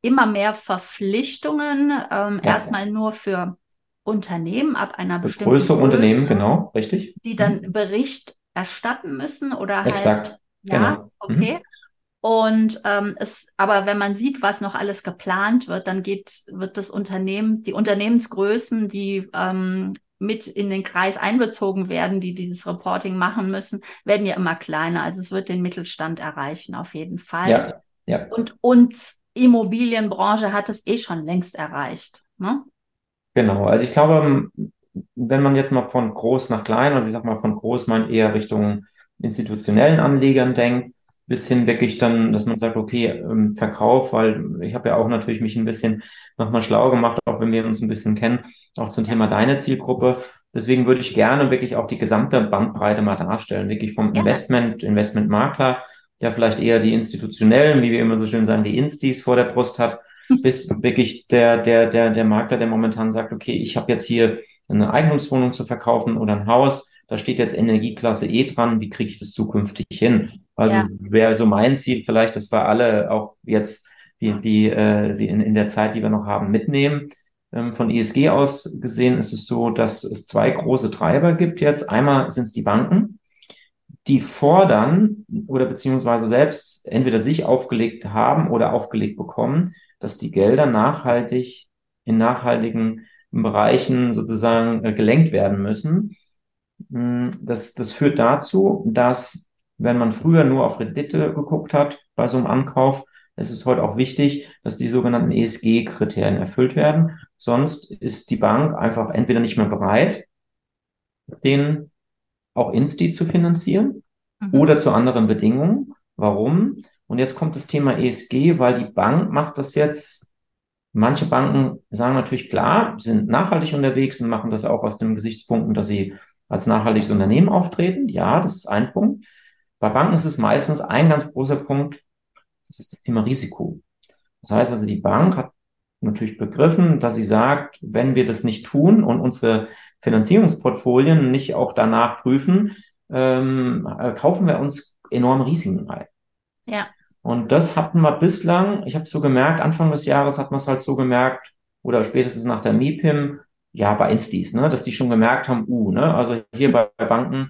immer 0.00 0.26
mehr 0.26 0.54
Verpflichtungen, 0.54 1.90
ähm, 1.90 2.40
ja. 2.44 2.52
erstmal 2.52 2.88
nur 2.88 3.10
für 3.10 3.56
Unternehmen 4.04 4.76
ab 4.76 4.94
einer 4.96 5.18
bestimmten 5.18 5.50
größere 5.50 5.78
Größe, 5.78 5.84
Unternehmen, 5.84 6.26
genau, 6.26 6.72
richtig. 6.74 7.14
Die 7.24 7.36
dann 7.36 7.62
mhm. 7.62 7.72
Bericht 7.72 8.36
erstatten 8.54 9.16
müssen 9.16 9.52
oder 9.52 9.84
halt. 9.84 9.94
Exakt. 9.94 10.38
Ja, 10.62 10.94
genau. 10.94 11.10
okay. 11.18 11.54
Mhm. 11.54 11.62
Und 12.20 12.80
ähm, 12.84 13.16
es, 13.18 13.48
aber 13.56 13.84
wenn 13.84 13.98
man 13.98 14.14
sieht, 14.14 14.42
was 14.42 14.60
noch 14.60 14.76
alles 14.76 15.02
geplant 15.02 15.66
wird, 15.66 15.88
dann 15.88 16.04
geht, 16.04 16.44
wird 16.52 16.76
das 16.76 16.88
Unternehmen, 16.88 17.62
die 17.62 17.72
Unternehmensgrößen, 17.72 18.88
die 18.88 19.28
ähm, 19.34 19.92
mit 20.20 20.46
in 20.46 20.70
den 20.70 20.84
Kreis 20.84 21.16
einbezogen 21.16 21.88
werden, 21.88 22.20
die 22.20 22.36
dieses 22.36 22.64
Reporting 22.64 23.16
machen 23.16 23.50
müssen, 23.50 23.80
werden 24.04 24.24
ja 24.24 24.36
immer 24.36 24.54
kleiner. 24.54 25.02
Also 25.02 25.20
es 25.20 25.32
wird 25.32 25.48
den 25.48 25.62
Mittelstand 25.62 26.20
erreichen, 26.20 26.76
auf 26.76 26.94
jeden 26.94 27.18
Fall. 27.18 27.50
Ja, 27.50 27.82
ja. 28.06 28.26
Und 28.28 28.54
uns 28.60 29.20
Immobilienbranche 29.34 30.52
hat 30.52 30.68
es 30.68 30.86
eh 30.86 30.98
schon 30.98 31.24
längst 31.24 31.56
erreicht. 31.56 32.22
Ne? 32.38 32.62
Genau, 33.34 33.64
also 33.66 33.84
ich 33.84 33.92
glaube, 33.92 34.50
wenn 35.14 35.42
man 35.42 35.56
jetzt 35.56 35.72
mal 35.72 35.88
von 35.88 36.12
groß 36.12 36.50
nach 36.50 36.64
klein, 36.64 36.92
also 36.92 37.08
ich 37.08 37.12
sag 37.14 37.24
mal 37.24 37.40
von 37.40 37.56
groß 37.56 37.86
man 37.86 38.10
eher 38.10 38.34
Richtung 38.34 38.84
institutionellen 39.20 40.00
Anlegern 40.00 40.54
denkt, 40.54 40.94
bis 41.26 41.48
hin 41.48 41.66
wirklich 41.66 41.98
dann, 41.98 42.32
dass 42.32 42.46
man 42.46 42.58
sagt, 42.58 42.76
okay, 42.76 43.06
ähm, 43.06 43.56
Verkauf, 43.56 44.12
weil 44.12 44.44
ich 44.60 44.74
habe 44.74 44.90
ja 44.90 44.96
auch 44.96 45.08
natürlich 45.08 45.40
mich 45.40 45.56
ein 45.56 45.64
bisschen 45.64 46.02
nochmal 46.36 46.62
schlau 46.62 46.90
gemacht, 46.90 47.20
auch 47.24 47.40
wenn 47.40 47.52
wir 47.52 47.64
uns 47.64 47.80
ein 47.80 47.88
bisschen 47.88 48.16
kennen, 48.16 48.40
auch 48.76 48.90
zum 48.90 49.04
Thema 49.04 49.28
deine 49.28 49.56
Zielgruppe. 49.58 50.18
Deswegen 50.54 50.86
würde 50.86 51.00
ich 51.00 51.14
gerne 51.14 51.50
wirklich 51.50 51.76
auch 51.76 51.86
die 51.86 51.98
gesamte 51.98 52.42
Bandbreite 52.42 53.00
mal 53.00 53.16
darstellen, 53.16 53.70
wirklich 53.70 53.94
vom 53.94 54.12
ja. 54.12 54.20
Investment, 54.20 54.82
Investmentmakler, 54.82 55.82
der 56.20 56.32
vielleicht 56.32 56.60
eher 56.60 56.80
die 56.80 56.92
institutionellen, 56.92 57.80
wie 57.82 57.92
wir 57.92 58.00
immer 58.00 58.16
so 58.16 58.26
schön 58.26 58.44
sagen, 58.44 58.64
die 58.64 58.76
Instis 58.76 59.22
vor 59.22 59.36
der 59.36 59.44
Brust 59.44 59.78
hat, 59.78 60.00
bis 60.42 60.68
wirklich 60.82 61.26
der, 61.28 61.58
der, 61.58 61.90
der, 61.90 62.10
der 62.10 62.24
Makler, 62.24 62.58
der 62.58 62.66
momentan 62.66 63.12
sagt, 63.12 63.32
okay, 63.32 63.52
ich 63.52 63.76
habe 63.76 63.92
jetzt 63.92 64.06
hier 64.06 64.40
eine 64.68 64.92
Eigentumswohnung 64.92 65.52
zu 65.52 65.64
verkaufen 65.64 66.16
oder 66.16 66.34
ein 66.34 66.46
Haus, 66.46 66.90
da 67.08 67.18
steht 67.18 67.38
jetzt 67.38 67.56
Energieklasse 67.56 68.26
E 68.26 68.44
dran, 68.44 68.80
wie 68.80 68.88
kriege 68.88 69.10
ich 69.10 69.18
das 69.18 69.32
zukünftig 69.32 69.86
hin? 69.90 70.30
Also 70.56 70.74
ja. 70.74 70.88
wäre 70.98 71.34
so 71.34 71.44
mein 71.44 71.76
Ziel 71.76 72.04
vielleicht, 72.04 72.36
dass 72.36 72.50
wir 72.50 72.66
alle 72.66 73.10
auch 73.10 73.36
jetzt 73.42 73.86
die, 74.20 74.40
die, 74.40 74.70
äh, 74.70 75.14
die 75.14 75.28
in, 75.28 75.40
in 75.40 75.52
der 75.52 75.66
Zeit, 75.66 75.94
die 75.94 76.02
wir 76.02 76.08
noch 76.08 76.24
haben, 76.24 76.50
mitnehmen. 76.50 77.08
Ähm, 77.52 77.74
von 77.74 77.90
ESG 77.90 78.30
aus 78.30 78.78
gesehen 78.80 79.18
ist 79.18 79.32
es 79.32 79.46
so, 79.46 79.70
dass 79.70 80.04
es 80.04 80.26
zwei 80.26 80.50
große 80.52 80.90
Treiber 80.90 81.34
gibt 81.34 81.60
jetzt. 81.60 81.90
Einmal 81.90 82.30
sind 82.30 82.44
es 82.44 82.52
die 82.52 82.62
Banken, 82.62 83.18
die 84.06 84.20
fordern 84.20 85.26
oder 85.46 85.66
beziehungsweise 85.66 86.28
selbst 86.28 86.86
entweder 86.88 87.20
sich 87.20 87.44
aufgelegt 87.44 88.06
haben 88.06 88.50
oder 88.50 88.72
aufgelegt 88.72 89.16
bekommen, 89.16 89.74
dass 90.02 90.18
die 90.18 90.30
Gelder 90.30 90.66
nachhaltig 90.66 91.66
in 92.04 92.16
nachhaltigen 92.18 93.06
Bereichen 93.30 94.12
sozusagen 94.12 94.84
äh, 94.84 94.92
gelenkt 94.92 95.32
werden 95.32 95.62
müssen. 95.62 96.16
Hm, 96.90 97.30
das, 97.40 97.72
das 97.74 97.92
führt 97.92 98.18
dazu, 98.18 98.84
dass 98.92 99.48
wenn 99.78 99.98
man 99.98 100.12
früher 100.12 100.44
nur 100.44 100.64
auf 100.64 100.80
Rendite 100.80 101.32
geguckt 101.32 101.72
hat 101.72 102.00
bei 102.14 102.26
so 102.26 102.36
einem 102.36 102.46
Ankauf, 102.46 103.04
ist 103.36 103.50
es 103.50 103.64
heute 103.64 103.82
auch 103.82 103.96
wichtig, 103.96 104.48
dass 104.62 104.76
die 104.76 104.88
sogenannten 104.88 105.32
ESG-Kriterien 105.32 106.36
erfüllt 106.36 106.76
werden. 106.76 107.18
Sonst 107.36 107.90
ist 107.90 108.30
die 108.30 108.36
Bank 108.36 108.76
einfach 108.76 109.10
entweder 109.10 109.40
nicht 109.40 109.56
mehr 109.56 109.68
bereit, 109.68 110.24
den 111.42 111.90
auch 112.54 112.72
Insti 112.72 113.12
zu 113.12 113.24
finanzieren 113.24 114.02
mhm. 114.40 114.60
oder 114.60 114.76
zu 114.76 114.90
anderen 114.90 115.26
Bedingungen. 115.26 115.94
Warum? 116.16 116.82
Und 117.12 117.18
jetzt 117.18 117.34
kommt 117.34 117.56
das 117.56 117.66
Thema 117.66 117.98
ESG, 117.98 118.58
weil 118.58 118.78
die 118.78 118.90
Bank 118.90 119.30
macht 119.30 119.58
das 119.58 119.74
jetzt. 119.74 120.32
Manche 120.94 121.26
Banken 121.26 121.80
sagen 121.90 122.14
natürlich 122.14 122.48
klar, 122.48 122.98
sind 122.98 123.28
nachhaltig 123.28 123.74
unterwegs 123.74 124.18
und 124.22 124.30
machen 124.30 124.50
das 124.50 124.64
auch 124.64 124.82
aus 124.82 124.96
den 124.96 125.14
Gesichtspunkten, 125.14 125.74
dass 125.74 125.88
sie 125.88 126.14
als 126.48 126.66
nachhaltiges 126.66 127.10
Unternehmen 127.10 127.50
auftreten. 127.50 128.08
Ja, 128.08 128.40
das 128.40 128.56
ist 128.56 128.66
ein 128.66 128.94
Punkt. 128.94 129.26
Bei 129.78 129.90
Banken 129.90 130.14
ist 130.14 130.24
es 130.24 130.38
meistens 130.38 130.80
ein 130.80 131.10
ganz 131.10 131.30
großer 131.30 131.56
Punkt, 131.56 132.02
das 132.68 132.80
ist 132.80 132.94
das 132.94 133.02
Thema 133.02 133.24
Risiko. 133.24 133.82
Das 134.40 134.50
heißt 134.52 134.72
also, 134.72 134.86
die 134.86 134.96
Bank 134.96 135.36
hat 135.36 135.52
natürlich 136.00 136.38
begriffen, 136.38 136.98
dass 136.98 137.16
sie 137.16 137.24
sagt, 137.24 137.78
wenn 137.82 138.14
wir 138.14 138.24
das 138.24 138.42
nicht 138.42 138.64
tun 138.64 139.04
und 139.04 139.20
unsere 139.20 139.68
Finanzierungsportfolien 140.00 141.30
nicht 141.30 141.52
auch 141.52 141.74
danach 141.74 142.22
prüfen, 142.22 142.74
ähm, 143.10 143.86
äh, 144.00 144.14
kaufen 144.14 144.46
wir 144.46 144.60
uns 144.60 144.98
enorme 145.10 145.44
Risiken 145.44 145.90
ein. 145.90 146.06
Ja. 146.64 146.86
Und 147.22 147.52
das 147.52 147.76
hatten 147.76 148.00
wir 148.00 148.12
bislang, 148.18 148.86
ich 148.86 148.94
habe 148.94 149.06
so 149.06 149.20
gemerkt, 149.20 149.60
Anfang 149.60 149.90
des 149.92 150.04
Jahres 150.04 150.38
hat 150.38 150.50
man 150.50 150.58
es 150.58 150.68
halt 150.68 150.80
so 150.80 150.96
gemerkt, 150.96 151.52
oder 151.82 152.04
spätestens 152.04 152.44
nach 152.44 152.60
der 152.60 152.72
MIPIM, 152.72 153.40
ja, 153.72 153.94
bei 153.94 154.10
Instis, 154.12 154.54
ne, 154.54 154.68
dass 154.68 154.84
die 154.84 154.92
schon 154.92 155.10
gemerkt 155.10 155.48
haben, 155.48 155.64
uh, 155.68 155.92
ne, 155.92 156.14
also 156.14 156.42
hier 156.54 156.72
bei, 156.72 156.90
bei 156.96 157.06
Banken, 157.06 157.48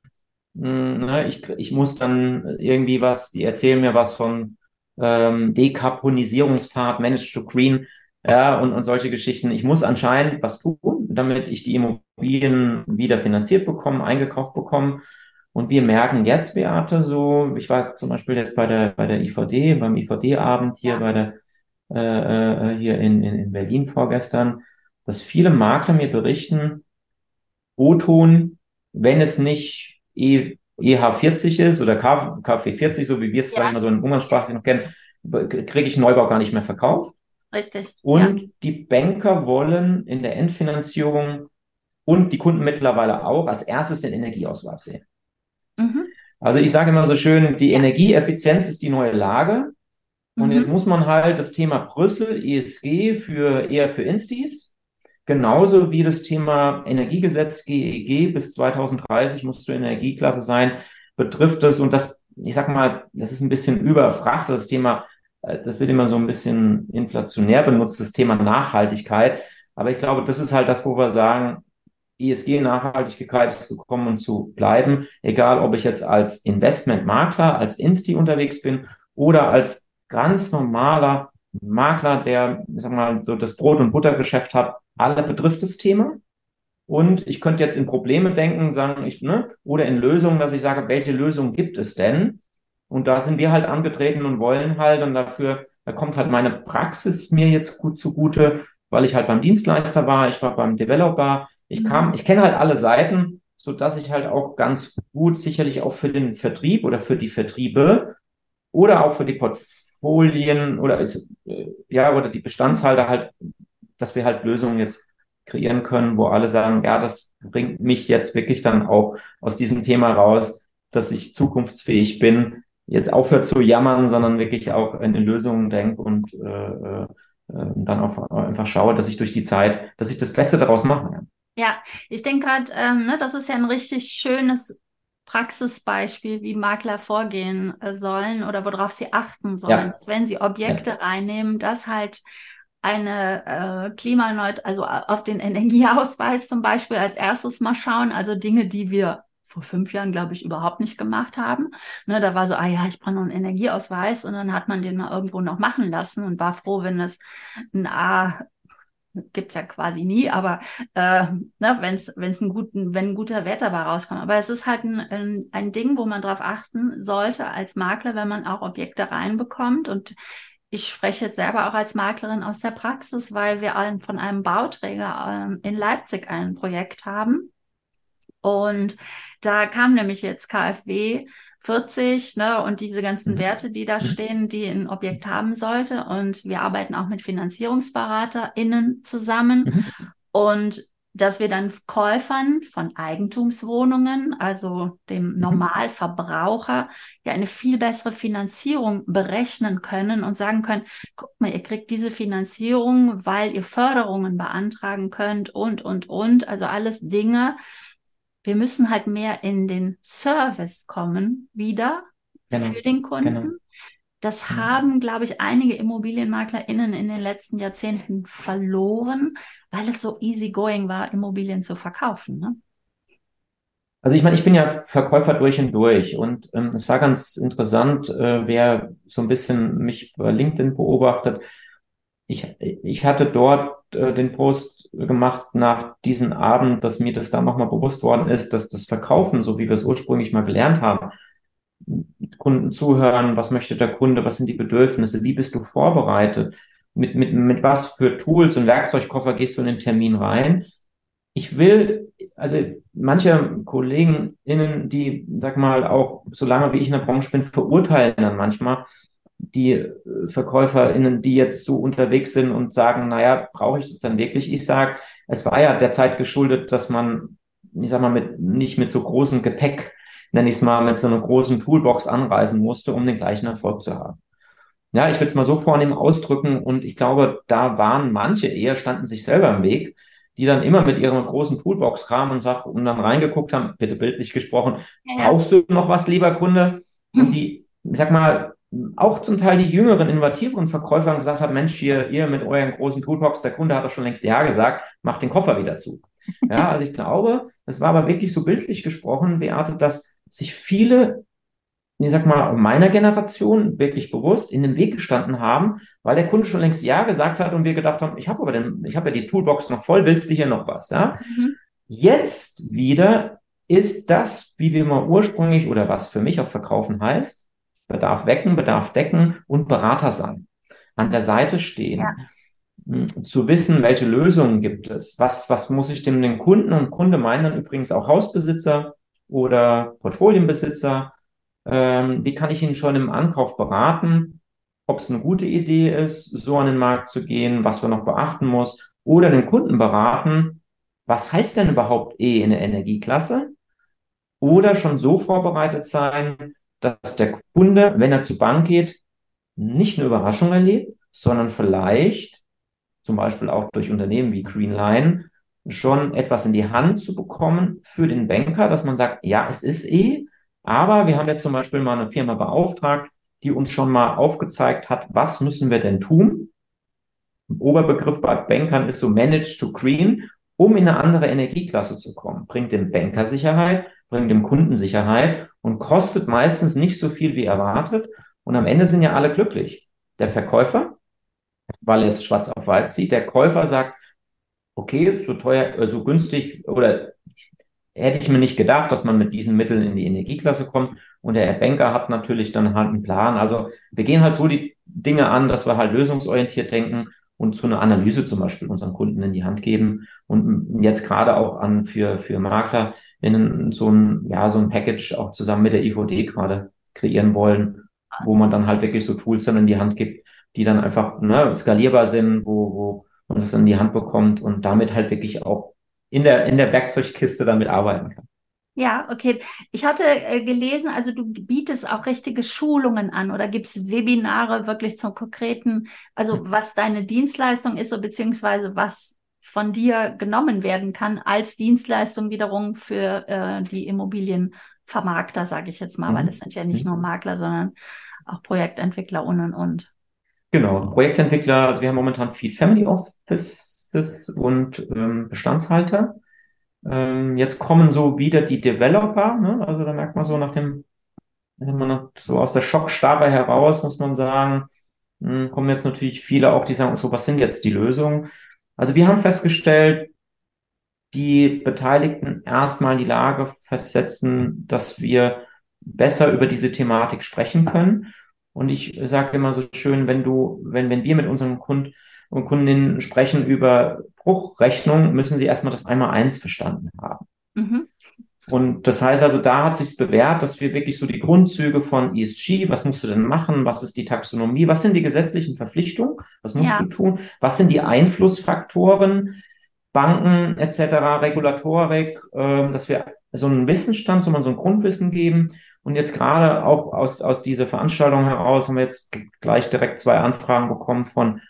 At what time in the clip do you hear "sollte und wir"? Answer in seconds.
185.55-186.63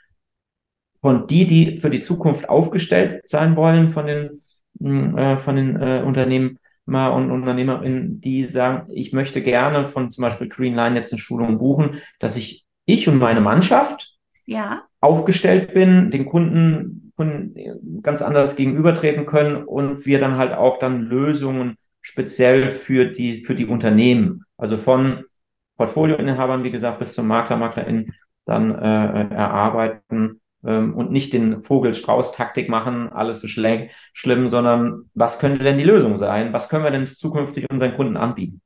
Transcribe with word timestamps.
von 1.00 1.26
die, 1.26 1.48
die 1.48 1.78
für 1.78 1.90
die 1.90 1.98
Zukunft 1.98 2.48
aufgestellt 2.48 3.28
sein 3.28 3.56
wollen, 3.56 3.90
von 3.90 4.06
den, 4.06 4.40
hm, 4.80 5.18
äh, 5.18 5.36
von 5.38 5.56
den 5.56 5.82
äh, 5.82 6.04
Unternehmen 6.06 6.60
und 6.87 7.31
Unternehmerinnen, 7.31 8.21
die 8.21 8.49
sagen, 8.49 8.88
ich 8.92 9.12
möchte 9.12 9.42
gerne 9.42 9.87
von 9.87 10.11
zum 10.11 10.23
Beispiel 10.23 10.49
Greenline 10.49 10.97
jetzt 10.97 11.12
eine 11.12 11.21
Schulung 11.21 11.59
buchen, 11.59 12.01
dass 12.18 12.37
ich, 12.37 12.64
ich 12.87 13.09
und 13.09 13.18
meine 13.18 13.40
Mannschaft 13.40 14.16
ja. 14.47 14.83
aufgestellt 15.01 15.73
bin, 15.75 16.11
den 16.11 16.27
Kunden, 16.27 17.12
Kunden 17.16 18.03
ganz 18.03 18.21
anders 18.21 18.57
gegenübertreten 18.57 19.27
können 19.27 19.64
und 19.64 20.07
wir 20.07 20.18
dann 20.18 20.37
halt 20.37 20.53
auch 20.53 20.79
dann 20.79 21.03
Lösungen 21.03 21.77
speziell 22.01 22.68
für 22.68 23.07
die, 23.07 23.45
für 23.45 23.55
die 23.55 23.66
Unternehmen, 23.66 24.45
also 24.59 24.77
von 24.77 25.25
Portfolioinhabern, 25.77 26.64
wie 26.64 26.73
gesagt, 26.73 26.99
bis 26.99 27.14
zum 27.14 27.29
Makler, 27.29 27.57
MaklerInnen 27.57 28.12
dann 28.45 28.75
äh, 28.75 29.35
erarbeiten 29.35 30.41
ähm, 30.64 30.94
und 30.94 31.11
nicht 31.11 31.33
den 31.33 31.62
Vogel-Strauß-Taktik 31.62 32.68
machen, 32.68 33.12
alles 33.12 33.40
so 33.40 33.48
schlecht, 33.48 33.94
schlimm, 34.12 34.48
sondern 34.48 35.11
was 35.14 35.38
könnte 35.38 35.64
denn 35.64 35.79
die 35.79 35.85
Lösung 35.85 36.16
sein? 36.16 36.53
Was 36.53 36.68
können 36.68 36.85
wir 36.85 36.90
denn 36.90 37.07
zukünftig 37.07 37.66
unseren 37.70 37.96
Kunden 37.96 38.16
anbieten? 38.16 38.61